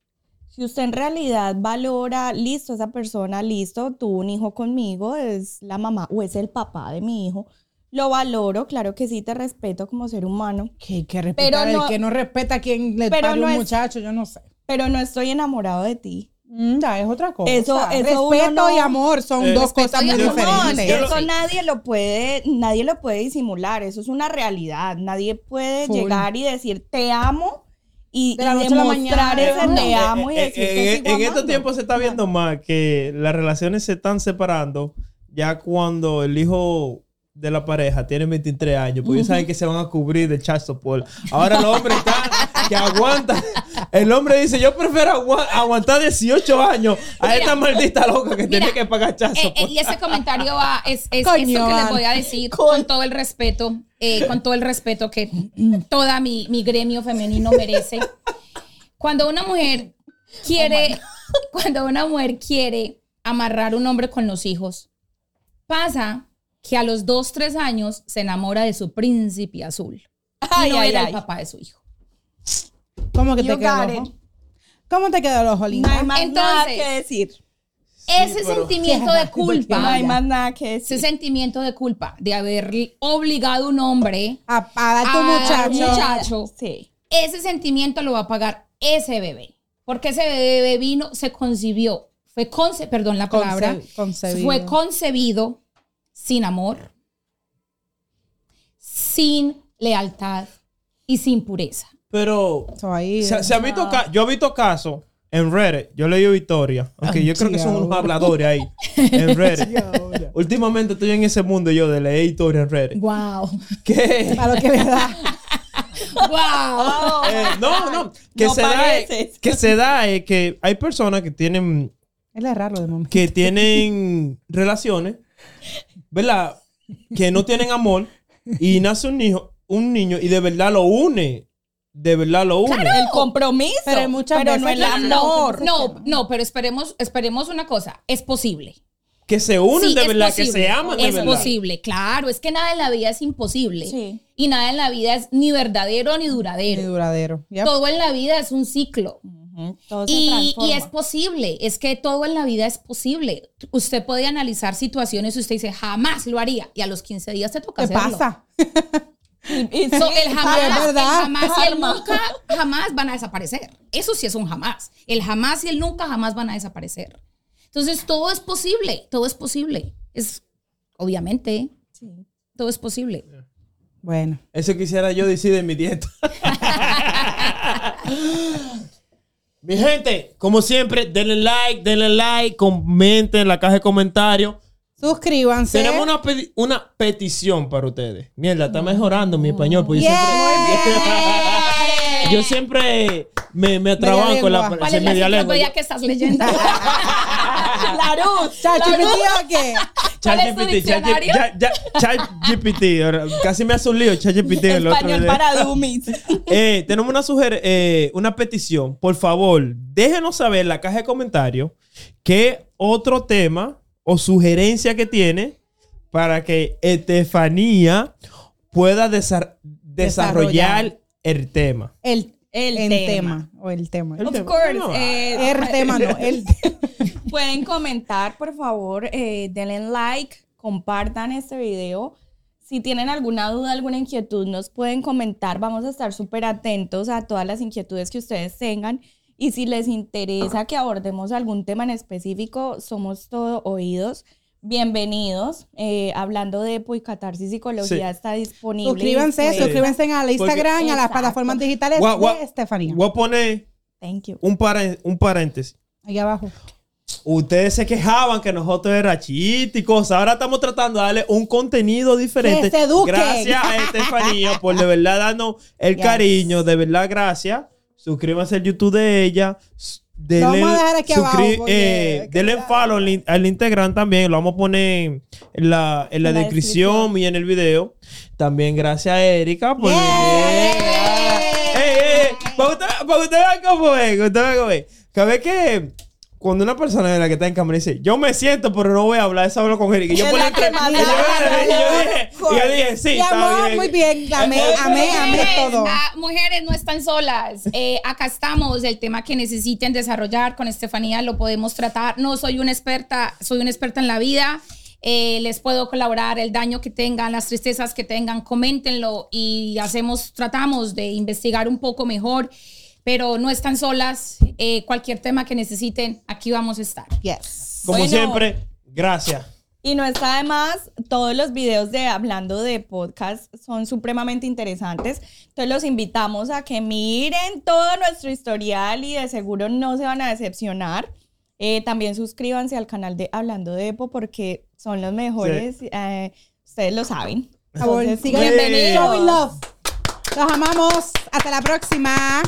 Si 0.48 0.64
usted 0.64 0.82
en 0.82 0.92
realidad 0.92 1.56
valora, 1.58 2.32
listo, 2.32 2.74
esa 2.74 2.90
persona, 2.90 3.42
listo, 3.42 3.92
tuvo 3.94 4.18
un 4.18 4.30
hijo 4.30 4.52
conmigo, 4.54 5.14
es 5.16 5.62
la 5.62 5.78
mamá 5.78 6.08
o 6.10 6.22
es 6.22 6.34
el 6.34 6.48
papá 6.48 6.92
de 6.92 7.00
mi 7.00 7.28
hijo, 7.28 7.46
lo 7.92 8.08
valoro, 8.08 8.66
claro 8.66 8.94
que 8.96 9.08
sí, 9.08 9.22
te 9.22 9.34
respeto 9.34 9.86
como 9.88 10.08
ser 10.08 10.24
humano, 10.24 10.70
Que 10.78 10.94
hay 10.94 11.04
que 11.04 11.22
respetar. 11.22 11.52
Pero 11.66 11.72
no- 11.78 11.84
el 11.84 11.88
que 11.88 11.98
no 12.00 12.10
respeta 12.10 12.56
a 12.56 12.60
quien 12.60 12.96
le 12.96 13.10
pero 13.10 13.28
pare 13.28 13.40
no 13.40 13.46
un 13.46 13.52
es- 13.52 13.58
muchacho, 13.58 13.98
yo 14.00 14.12
no 14.12 14.26
sé. 14.26 14.40
pero 14.66 14.88
no 14.88 14.98
estoy 15.00 15.30
enamorado 15.30 15.82
de 15.84 15.96
ti. 15.96 16.32
Mm, 16.52 16.80
ya 16.80 16.98
es 16.98 17.06
otra 17.06 17.32
cosa. 17.32 17.52
Eso- 17.52 17.80
eso 17.92 18.28
Respeto 18.30 18.50
no- 18.50 18.70
y 18.74 18.78
amor 18.78 19.22
son 19.22 19.44
Eh, 19.46 19.52
dos 19.52 19.72
cosas 19.72 20.02
muy 20.02 20.10
amor. 20.20 20.34
Diferentes. 20.34 20.90
Eso 21.04 21.20
nadie 21.20 21.62
lo 21.62 21.84
puede, 21.84 22.42
nadie 22.44 22.82
lo 22.82 23.00
puede 23.00 23.20
disimular, 23.20 23.84
eso 23.84 24.00
es 24.00 24.08
una 24.08 24.28
realidad. 24.28 24.96
Nadie 24.96 25.36
puede 25.36 25.86
Full. 25.86 25.96
llegar 25.96 26.36
y 26.36 26.42
decir 26.42 26.84
te 26.90 27.12
amo 27.12 27.66
y, 28.10 28.36
De 28.36 28.44
la 28.44 28.54
y 28.54 28.68
la 28.68 28.82
demostrar 28.82 29.36
mañana. 29.36 29.42
ese 29.42 29.66
No. 29.68 29.74
te 29.76 29.94
amo 29.94 30.30
y 30.32 30.36
Eh, 30.36 30.40
decir 30.46 30.64
eh, 30.64 30.74
que 30.74 30.94
en, 30.96 31.04
sigo 31.04 31.16
en 31.16 31.22
estos 31.22 31.46
tiempos 31.46 31.76
se 31.76 31.82
está 31.82 31.96
viendo 31.98 32.26
más 32.26 32.58
que 32.60 33.12
las 33.14 33.32
relaciones 33.32 33.84
se 33.84 33.92
están 33.92 34.18
separando 34.18 34.94
ya 35.32 35.60
cuando 35.60 36.24
el 36.24 36.36
hijo 36.36 37.04
de 37.40 37.50
la 37.50 37.64
pareja 37.64 38.06
tiene 38.06 38.26
23 38.26 38.76
años, 38.76 39.04
pues 39.04 39.16
ellos 39.16 39.26
saben 39.28 39.46
que 39.46 39.54
se 39.54 39.64
van 39.64 39.78
a 39.78 39.88
cubrir 39.88 40.28
de 40.28 40.38
child 40.38 40.60
support. 40.60 41.08
Ahora 41.30 41.58
el 41.58 41.64
hombre 41.64 41.94
está 41.94 42.14
que 42.68 42.76
aguanta. 42.76 43.42
El 43.92 44.12
hombre 44.12 44.40
dice, 44.40 44.60
yo 44.60 44.76
prefiero 44.76 45.12
agua- 45.12 45.44
aguantar 45.52 46.00
18 46.00 46.62
años 46.62 46.98
a 47.18 47.26
Mira. 47.28 47.36
esta 47.38 47.56
maldita 47.56 48.06
loca 48.06 48.36
que 48.36 48.46
tiene 48.46 48.70
que 48.72 48.84
pagar 48.86 49.16
child 49.16 49.36
Eh, 49.38 49.54
eh, 49.56 49.66
y 49.68 49.78
ese 49.78 49.98
comentario 49.98 50.54
va, 50.54 50.82
es, 50.84 51.04
es 51.10 51.26
esto 51.26 51.32
que 51.34 51.46
les 51.46 51.56
Ana. 51.56 51.90
voy 51.90 52.04
a 52.04 52.10
decir 52.12 52.50
con 52.50 52.84
todo 52.86 53.02
el 53.02 53.10
respeto, 53.10 53.74
eh, 53.98 54.26
con 54.26 54.42
todo 54.42 54.52
el 54.54 54.60
respeto 54.60 55.10
que 55.10 55.30
toda 55.88 56.20
mi, 56.20 56.46
mi 56.50 56.62
gremio 56.62 57.02
femenino 57.02 57.50
merece. 57.52 57.98
Cuando 58.98 59.28
una 59.28 59.44
mujer 59.44 59.94
quiere, 60.46 61.00
cuando 61.52 61.86
una 61.86 62.06
mujer 62.06 62.38
quiere 62.38 63.00
amarrar 63.24 63.74
un 63.74 63.86
hombre 63.86 64.10
con 64.10 64.26
los 64.26 64.44
hijos, 64.46 64.90
pasa 65.66 66.26
que 66.62 66.76
a 66.76 66.82
los 66.82 67.06
dos, 67.06 67.32
tres 67.32 67.56
años 67.56 68.02
se 68.06 68.20
enamora 68.20 68.62
de 68.64 68.72
su 68.74 68.92
príncipe 68.92 69.64
azul. 69.64 70.02
Y 70.42 70.70
no 70.70 70.78
ay, 70.80 70.88
era 70.90 71.00
ay. 71.00 71.06
el 71.06 71.12
papá 71.12 71.36
de 71.38 71.46
su 71.46 71.58
hijo. 71.58 71.80
¿Cómo 73.14 73.36
que 73.36 73.42
You 73.42 73.54
te 73.54 73.58
quedó 73.60 73.82
el 73.82 73.98
ojo? 73.98 74.12
¿Cómo 74.88 75.10
te 75.10 75.22
quedó 75.22 75.40
el 75.42 75.46
ojo, 75.48 75.62
No 75.64 75.68
linda? 75.68 75.98
hay 76.00 76.04
más 76.06 76.28
nada 76.28 76.64
Entonces- 76.64 76.76
que 76.82 76.90
decir. 76.94 77.44
Ese 78.06 78.40
pero- 78.42 78.54
sentimiento 78.66 79.12
de 79.12 79.24
No 79.24 79.30
culpa, 79.30 79.92
hay 79.92 80.02
más 80.02 80.22
nada 80.24 80.52
que 80.52 80.76
ese 80.76 80.94
decir. 80.94 81.08
sentimiento 81.08 81.60
de 81.60 81.74
culpa 81.74 82.16
de 82.18 82.34
haber 82.34 82.96
obligado 82.98 83.66
a 83.66 83.68
un 83.68 83.78
hombre 83.78 84.38
A, 84.46 84.68
a 84.74 84.94
dar 84.94 85.12
tu 85.12 85.18
a 85.18 85.22
muchacho. 85.22 85.70
un 85.70 85.76
muchacho, 85.90 86.44
Sí. 86.58 86.90
ese 87.08 87.40
sentimiento 87.40 88.02
lo 88.02 88.12
va 88.12 88.20
a 88.20 88.28
pagar 88.28 88.66
ese 88.80 89.20
bebé. 89.20 89.54
Porque 89.84 90.08
ese 90.08 90.22
bebé 90.26 90.78
vino, 90.78 91.14
se 91.14 91.30
concibió, 91.30 92.08
fue 92.26 92.48
conce, 92.48 92.86
perdón 92.88 93.18
la 93.18 93.28
Conce- 93.28 93.42
palabra, 93.44 93.78
concebido. 93.94 94.44
fue 94.44 94.64
concebido 94.64 95.60
sin 96.22 96.44
amor, 96.44 96.76
sin 98.78 99.56
lealtad 99.78 100.46
y 101.06 101.18
sin 101.18 101.44
pureza. 101.44 101.88
Pero 102.10 102.66
So, 102.78 102.92
ahí, 102.92 103.22
se, 103.22 103.42
se 103.42 103.54
ha 103.54 103.58
visto 103.58 103.88
yo 104.12 104.22
he 104.22 104.26
visto 104.26 104.52
casos 104.52 105.04
en 105.30 105.52
Reddit, 105.52 105.90
yo 105.94 106.08
leí 106.08 106.26
historia, 106.36 106.92
aunque 106.96 107.24
yo 107.24 107.34
creo 107.34 107.50
que 107.50 107.58
son 107.58 107.76
unos 107.76 107.96
habladores 107.96 108.46
ahí 108.46 108.60
en 108.96 109.36
Reddit. 109.36 109.78
Últimamente 110.34 110.94
estoy 110.94 111.10
en 111.12 111.22
ese 111.22 111.42
mundo 111.42 111.70
yo 111.70 111.88
de 111.88 112.00
leer 112.00 112.24
historia 112.24 112.62
en 112.62 112.68
Reddit. 112.68 113.00
Wow. 113.00 113.48
Que 113.84 114.36
a 114.38 114.48
lo 114.48 114.60
que 114.60 114.68
le 114.70 114.84
da. 114.84 115.16
wow. 116.28 117.24
Eh, 117.30 117.44
no, 117.60 117.90
no. 117.92 118.12
Que 118.36 118.46
No 118.46 118.54
se 118.54 118.62
da, 118.62 118.70
pareces. 118.72 119.38
que 119.38 119.52
se 119.54 119.76
da 119.76 120.06
es 120.08 120.24
que 120.24 120.58
hay 120.62 120.74
personas 120.74 121.22
que 121.22 121.30
tienen, 121.30 121.92
es 122.34 122.42
raro 122.54 122.80
de 122.80 122.88
momento. 122.88 123.10
que 123.10 123.28
tienen 123.28 124.40
relaciones, 124.48 125.16
¿verdad? 126.10 126.60
Que 127.14 127.30
no 127.30 127.44
tienen 127.44 127.70
amor 127.70 128.06
y 128.58 128.80
nace 128.80 129.08
un 129.08 129.20
hijo, 129.20 129.52
un 129.66 129.92
niño 129.92 130.18
y 130.20 130.28
de 130.28 130.40
verdad 130.40 130.72
lo 130.72 130.82
une. 130.82 131.46
De 131.92 132.14
verdad 132.16 132.46
lo 132.46 132.60
une. 132.60 132.76
El 132.82 133.08
compromiso. 133.12 133.74
Pero 133.84 134.00
hay 134.00 134.08
muchas 134.08 134.38
pero 134.38 134.56
no 134.58 134.68
el 134.68 134.82
amor. 134.82 135.62
No, 135.64 135.96
no, 136.04 136.28
pero 136.28 136.42
esperemos, 136.42 136.94
esperemos 136.98 137.48
una 137.48 137.66
cosa. 137.66 138.02
Es 138.06 138.22
posible. 138.22 138.76
Que 139.26 139.38
se 139.40 139.60
unen 139.60 139.90
Sí, 139.90 139.94
de 139.94 140.02
es 140.02 140.08
verdad, 140.08 140.28
posible. 140.30 140.46
que 140.46 140.52
se 140.58 140.68
aman 140.68 140.96
de 140.96 141.08
Es 141.08 141.14
verdad. 141.14 141.32
posible, 141.36 141.80
claro. 141.80 142.28
Es 142.28 142.40
que 142.40 142.50
nada 142.50 142.72
en 142.72 142.78
la 142.78 142.90
vida 142.90 143.10
es 143.10 143.22
imposible. 143.22 143.86
Sí. 143.86 144.20
Y 144.36 144.48
nada 144.48 144.70
en 144.70 144.76
la 144.76 144.90
vida 144.90 145.14
es 145.14 145.28
ni 145.32 145.52
verdadero 145.52 146.16
ni 146.18 146.26
duradero. 146.28 146.82
duradero. 146.82 147.44
Yep. 147.50 147.64
Todo 147.64 147.86
en 147.86 147.98
la 147.98 148.10
vida 148.12 148.38
es 148.38 148.50
un 148.50 148.64
ciclo. 148.66 149.20
Todo 149.88 150.06
se 150.06 150.12
Y, 150.12 150.54
es 150.74 150.86
posible, 150.86 151.58
es 151.60 151.78
que 151.78 151.96
todo 151.96 152.24
en 152.24 152.34
la 152.34 152.44
vida 152.44 152.66
es 152.66 152.78
posible. 152.78 153.50
Usted 153.70 154.04
puede 154.04 154.26
analizar 154.26 154.74
situaciones 154.74 155.36
y 155.36 155.40
usted 155.40 155.56
dice, 155.56 155.72
jamás 155.72 156.26
lo 156.26 156.38
haría. 156.38 156.70
Y 156.74 156.80
a 156.82 156.86
los 156.86 157.02
15 157.02 157.30
días 157.32 157.52
te 157.52 157.60
toca 157.60 157.86
¿Qué 157.86 157.94
hacerlo. 157.94 158.18
pasa? 158.18 158.44
Y- 159.48 159.84
y 159.84 159.88
So, 159.88 160.06
sí, 160.08 160.14
el 160.26 160.34
jamás, 160.34 160.58
el 160.62 160.72
jamás 161.00 161.50
y 161.64 161.72
el 161.72 161.80
nunca 161.80 162.20
jamás 162.48 162.94
van 162.94 163.08
a 163.08 163.12
desaparecer. 163.14 163.70
Eso 163.90 164.14
sí 164.14 164.26
es 164.26 164.34
un 164.34 164.44
jamás. 164.46 164.92
El 165.06 165.22
jamás 165.22 165.64
y 165.64 165.68
el 165.68 165.78
nunca 165.78 166.06
jamás 166.06 166.34
van 166.34 166.50
a 166.50 166.54
desaparecer. 166.54 167.20
Entonces, 167.64 168.04
todo 168.04 168.30
es 168.30 168.38
posible, 168.38 169.08
todo 169.10 169.24
es 169.26 169.32
posible. 169.34 169.94
Es, 170.12 170.42
obviamente, 170.98 171.70
Sí. 171.92 172.26
todo 172.54 172.68
es 172.68 172.76
posible. 172.78 173.24
Bueno. 174.02 174.38
Eso 174.52 174.76
quisiera 174.76 175.10
yo 175.12 175.26
decir 175.26 175.52
de 175.54 175.62
mi 175.62 175.74
dieta. 175.74 176.06
mi 179.62 179.76
gente, 179.76 180.34
como 180.38 180.62
siempre, 180.62 181.06
denle 181.06 181.36
like, 181.36 181.82
denle 181.82 182.08
like, 182.08 182.56
comenten 182.56 183.42
en 183.42 183.48
la 183.48 183.60
caja 183.60 183.74
de 183.74 183.80
comentarios. 183.80 184.56
Suscríbanse. 184.98 185.82
Tenemos 185.82 186.02
una, 186.02 186.20
una 186.56 186.92
petición 186.96 187.68
para 187.68 187.86
ustedes. 187.86 188.30
Mierda, 188.36 188.66
está 188.66 188.82
mejorando 188.82 189.38
mi 189.38 189.48
español. 189.50 189.86
Yo 189.86 189.94
Yeah. 189.94 190.10
siempre, 190.66 191.49
yo 192.30 192.42
siempre 192.42 193.28
me, 193.52 193.78
me 193.78 193.92
atrabanco 193.92 194.46
en 194.46 194.52
la. 194.52 194.68
¿Cuál 194.68 194.94
es 194.94 195.02
la 195.02 195.10
media 195.10 195.28
lengua. 195.28 195.56
que 195.72 195.80
estás 195.80 196.02
leyendo? 196.02 196.44
La 197.80 198.16
luz. 198.16 198.60
¿mi 198.88 199.04
tío 199.04 199.48
qué? 199.48 199.74
¿Cuál 200.22 200.40
es 200.40 200.82
tu 200.84 200.90
ChatGPT, 200.90 201.98
ChatGPT, 201.98 202.82
ahora, 203.04 203.26
casi 203.42 203.64
me 203.64 203.74
hace 203.74 203.88
un 203.88 203.98
lío 203.98 204.14
ChatGPT 204.14 204.64
Español 204.64 205.26
para 205.26 205.64
dummies. 205.64 206.04
Eh, 206.52 206.84
tenemos 206.88 207.08
una 207.08 207.22
suger 207.22 207.60
eh, 207.62 208.10
una 208.12 208.34
petición. 208.34 208.96
Por 208.96 209.14
favor, 209.14 209.62
déjenos 209.76 210.36
saber 210.36 210.60
en 210.62 210.68
la 210.68 210.80
caja 210.80 210.98
de 210.98 211.04
comentarios 211.04 211.70
qué 212.24 212.66
otro 212.76 213.24
tema 213.24 213.78
o 214.02 214.18
sugerencia 214.18 214.96
que 214.96 215.06
tiene 215.06 215.60
para 216.10 216.42
que 216.42 216.76
Estefanía 216.82 218.14
pueda 218.72 219.08
desa- 219.08 219.56
desarrollar 219.62 220.84
Desarrollar. 220.84 220.99
El 221.22 221.50
tema. 221.52 221.94
El, 222.02 222.34
El 222.52 222.78
en 222.78 222.88
tema. 222.90 223.50
O 223.60 223.70
el 223.70 223.90
tema. 223.90 224.16
El 224.18 224.26
Of 224.26 224.32
tema. 224.32 224.46
course. 224.46 224.74
No, 224.74 224.94
eh, 224.94 225.50
El 225.50 225.68
tema 225.70 225.98
no. 225.98 226.16
El 226.18 226.44
Pueden 227.30 227.64
comentar, 227.64 228.36
por 228.36 228.54
favor, 228.56 229.08
eh, 229.12 229.50
denle 229.52 229.80
like, 229.80 230.36
compartan 230.56 231.30
este 231.32 231.56
video. 231.56 232.14
Si 232.58 232.80
tienen 232.80 233.08
alguna 233.08 233.50
duda, 233.50 233.72
alguna 233.72 233.98
inquietud, 233.98 234.46
nos 234.46 234.68
pueden 234.70 235.02
comentar. 235.02 235.58
Vamos 235.58 235.84
a 235.84 235.90
estar 235.90 236.12
súper 236.12 236.44
atentos 236.44 237.08
a 237.08 237.26
todas 237.26 237.46
las 237.46 237.60
inquietudes 237.60 238.10
que 238.10 238.18
ustedes 238.18 238.58
tengan. 238.58 239.00
Y 239.36 239.52
si 239.52 239.64
les 239.64 239.88
interesa 239.88 240.66
que 240.66 240.76
abordemos 240.76 241.32
algún 241.32 241.64
tema 241.64 241.84
en 241.84 241.90
específico, 241.90 242.80
somos 242.80 243.28
todo 243.28 243.62
oídos. 243.64 244.24
Bienvenidos. 244.62 245.66
Eh, 245.76 246.12
hablando 246.14 246.62
de 246.62 246.80
y 246.80 247.00
Catarsis 247.00 247.50
Psicología 247.50 247.86
Sí. 248.10 248.16
está 248.16 248.32
disponible. 248.32 248.90
suscríbanse, 248.92 249.42
Pues, 249.44 249.56
suscríbanse 249.56 250.12
al 250.12 250.30
Instagram 250.30 250.80
y 250.86 250.90
a 250.90 250.96
las 250.96 251.06
Exacto. 251.06 251.12
plataformas 251.12 251.58
digitales 251.58 251.98
Gua- 252.00 252.18
gua- 252.18 252.38
de 252.38 252.44
Estefanía. 252.44 252.94
Voy 252.94 253.08
a 253.08 253.12
poner 253.12 253.68
Thank 254.00 254.24
you. 254.28 254.38
un, 254.42 254.56
paréntesis. 255.18 255.76
Ahí 256.04 256.18
abajo. 256.18 256.50
Ustedes 257.24 257.74
se 257.74 257.86
quejaban 257.86 258.40
que 258.40 258.52
nosotros 258.52 258.94
era 258.94 259.18
cosas. 259.82 260.12
Ahora 260.18 260.34
estamos 260.34 260.60
tratando 260.60 261.00
de 261.00 261.06
darle 261.06 261.24
un 261.28 261.46
contenido 261.46 262.16
diferente. 262.16 262.70
Que 262.70 262.78
se 262.78 262.84
eduquen. 262.84 263.14
Gracias 263.14 263.64
a 263.64 263.76
Estefanía 263.76 264.58
por 264.60 264.76
de 264.76 264.86
verdad 264.86 265.18
darnos 265.18 265.56
el 265.78 265.96
Yes. 265.96 266.04
cariño. 266.04 266.62
De 266.62 266.76
verdad, 266.76 267.08
gracias. 267.10 267.64
Suscríbanse 267.96 268.56
al 268.56 268.62
YouTube 268.62 268.94
de 268.94 269.24
ella. 269.24 269.58
Lo 270.28 270.50
vamos 270.50 270.68
a 270.70 270.72
dejar 270.72 270.96
aquí 270.96 271.12
abajo 271.14 271.38
porque- 271.58 272.22
eh, 272.24 272.28
denle 272.30 272.58
follow 272.68 272.96
al, 272.98 273.08
in- 273.08 273.24
al 273.26 273.46
Instagram 273.46 273.94
también. 273.94 274.30
Lo 274.30 274.36
vamos 274.36 274.54
a 274.54 274.56
poner 274.56 275.22
en 275.54 275.70
la, 275.70 276.08
en 276.10 276.22
la 276.22 276.28
En 276.30 276.34
descripción 276.36 277.16
y 277.18 277.26
en 277.26 277.36
el 277.36 277.44
video. 277.44 277.94
También 278.36 278.76
gracias 278.76 279.14
a 279.14 279.22
Erika 279.24 279.76
por 279.76 279.90
Yeah. 279.90 280.00
venir. 280.00 280.82
Ey, 281.74 281.82
ey, 281.82 281.98
ey, 282.30 282.54
Para 282.56 282.68
usted, 282.70 282.86
para 283.06 283.18
cómo 284.56 284.70
es. 284.70 284.86
cómo 285.12 285.24
vez 285.26 285.40
que 285.40 285.90
cuando 286.40 286.64
una 286.64 286.74
persona 286.74 287.12
de 287.12 287.18
la 287.18 287.28
que 287.28 287.34
está 287.34 287.46
en 287.46 287.52
cámara 287.52 287.76
dice, 287.76 287.98
yo 288.00 288.16
me 288.16 288.32
siento, 288.32 288.72
pero 288.72 288.94
no 288.94 289.04
voy 289.04 289.18
a 289.18 289.24
hablar, 289.24 289.46
eso 289.46 289.60
hablo 289.60 289.78
con 289.78 289.94
Erika. 289.94 290.14
Y 290.14 290.16
yo 290.16 290.30
por 290.30 290.38
la 290.38 290.48
entre- 290.48 290.70
y 290.70 290.72
yo- 290.72 291.00
yo 291.00 291.98
dije, 291.98 292.30
y 292.32 292.58
yo 292.58 292.74
dije, 292.76 292.96
sí, 292.96 293.08
Mi 293.10 293.20
está 293.20 293.30
amor, 293.36 293.64
bien. 293.66 293.76
muy 293.76 293.88
bien. 293.88 294.34
Amé, 294.34 294.60
amé, 294.78 295.10
amé 295.10 295.30
Mujeres, 295.36 295.56
todo. 295.70 295.84
ah, 295.86 296.12
mujeres 296.16 296.62
no 296.66 296.74
están 296.74 297.04
solas. 297.04 297.64
Eh, 297.74 298.00
acá 298.04 298.24
estamos. 298.24 298.82
El 298.84 298.98
tema 298.98 299.22
que 299.22 299.36
necesiten 299.36 299.92
desarrollar 299.92 300.56
con 300.56 300.66
Estefanía 300.66 301.20
lo 301.22 301.36
podemos 301.36 301.74
tratar. 301.74 302.18
No 302.18 302.36
soy 302.38 302.58
una 302.58 302.72
experta, 302.72 303.34
soy 303.40 303.60
una 303.60 303.68
experta 303.68 304.00
en 304.00 304.06
la 304.06 304.18
vida. 304.18 304.60
Eh, 305.02 305.40
les 305.42 305.60
puedo 305.60 305.88
colaborar 305.90 306.38
el 306.38 306.52
daño 306.52 306.80
que 306.80 306.90
tengan, 306.90 307.32
las 307.32 307.46
tristezas 307.48 307.92
que 307.94 308.04
tengan, 308.04 308.40
coméntenlo 308.40 309.28
y 309.30 309.76
hacemos, 309.78 310.32
tratamos 310.32 310.94
de 310.94 311.06
investigar 311.08 311.68
un 311.68 311.78
poco 311.78 312.06
mejor. 312.06 312.50
Pero 313.04 313.38
no 313.38 313.50
están 313.50 313.76
solas. 313.76 314.38
Eh, 314.58 314.84
cualquier 314.84 315.18
tema 315.20 315.44
que 315.44 315.54
necesiten, 315.54 316.22
aquí 316.26 316.52
vamos 316.52 316.78
a 316.78 316.82
estar. 316.82 317.06
Yes. 317.22 317.82
Como 317.86 317.98
Bueno. 317.98 318.10
siempre, 318.10 318.68
gracias. 318.84 319.46
Y 319.82 319.94
no 319.94 320.04
está 320.04 320.36
de 320.36 320.44
más, 320.44 320.90
todos 321.08 321.34
los 321.34 321.54
videos 321.54 321.90
de 321.90 322.06
hablando 322.06 322.60
de 322.62 322.80
podcast 322.80 323.50
son 323.56 323.86
supremamente 323.86 324.46
interesantes. 324.46 325.22
Entonces 325.48 325.68
los 325.72 325.84
invitamos 325.84 326.50
a 326.50 326.62
que 326.62 326.82
miren 326.82 327.62
todo 327.64 327.96
nuestro 327.96 328.30
historial 328.30 329.02
y 329.04 329.14
de 329.14 329.26
seguro 329.28 329.70
no 329.70 329.96
se 329.96 330.04
van 330.04 330.20
a 330.20 330.28
decepcionar. 330.28 331.10
Eh, 331.58 331.82
también 331.82 332.14
suscríbanse 332.14 332.76
al 332.76 332.86
canal 332.86 333.16
de 333.16 333.30
Hablando 333.32 333.74
de 333.74 333.88
Epo 333.88 334.10
porque 334.10 334.66
son 334.76 335.00
los 335.00 335.14
mejores. 335.14 335.76
eh, 335.80 336.32
ustedes 336.62 336.92
lo 336.94 337.04
saben. 337.06 337.48
Por 337.72 337.80
favor, 337.80 338.02
Entonces, 338.02 338.22
sigan 338.22 338.42
bienvenidos. 338.42 338.94
Showing 339.06 339.26
love. 339.26 339.52
Los 340.36 340.52
amamos. 340.52 341.10
Hasta 341.32 341.50
la 341.50 341.62
próxima. 341.62 342.42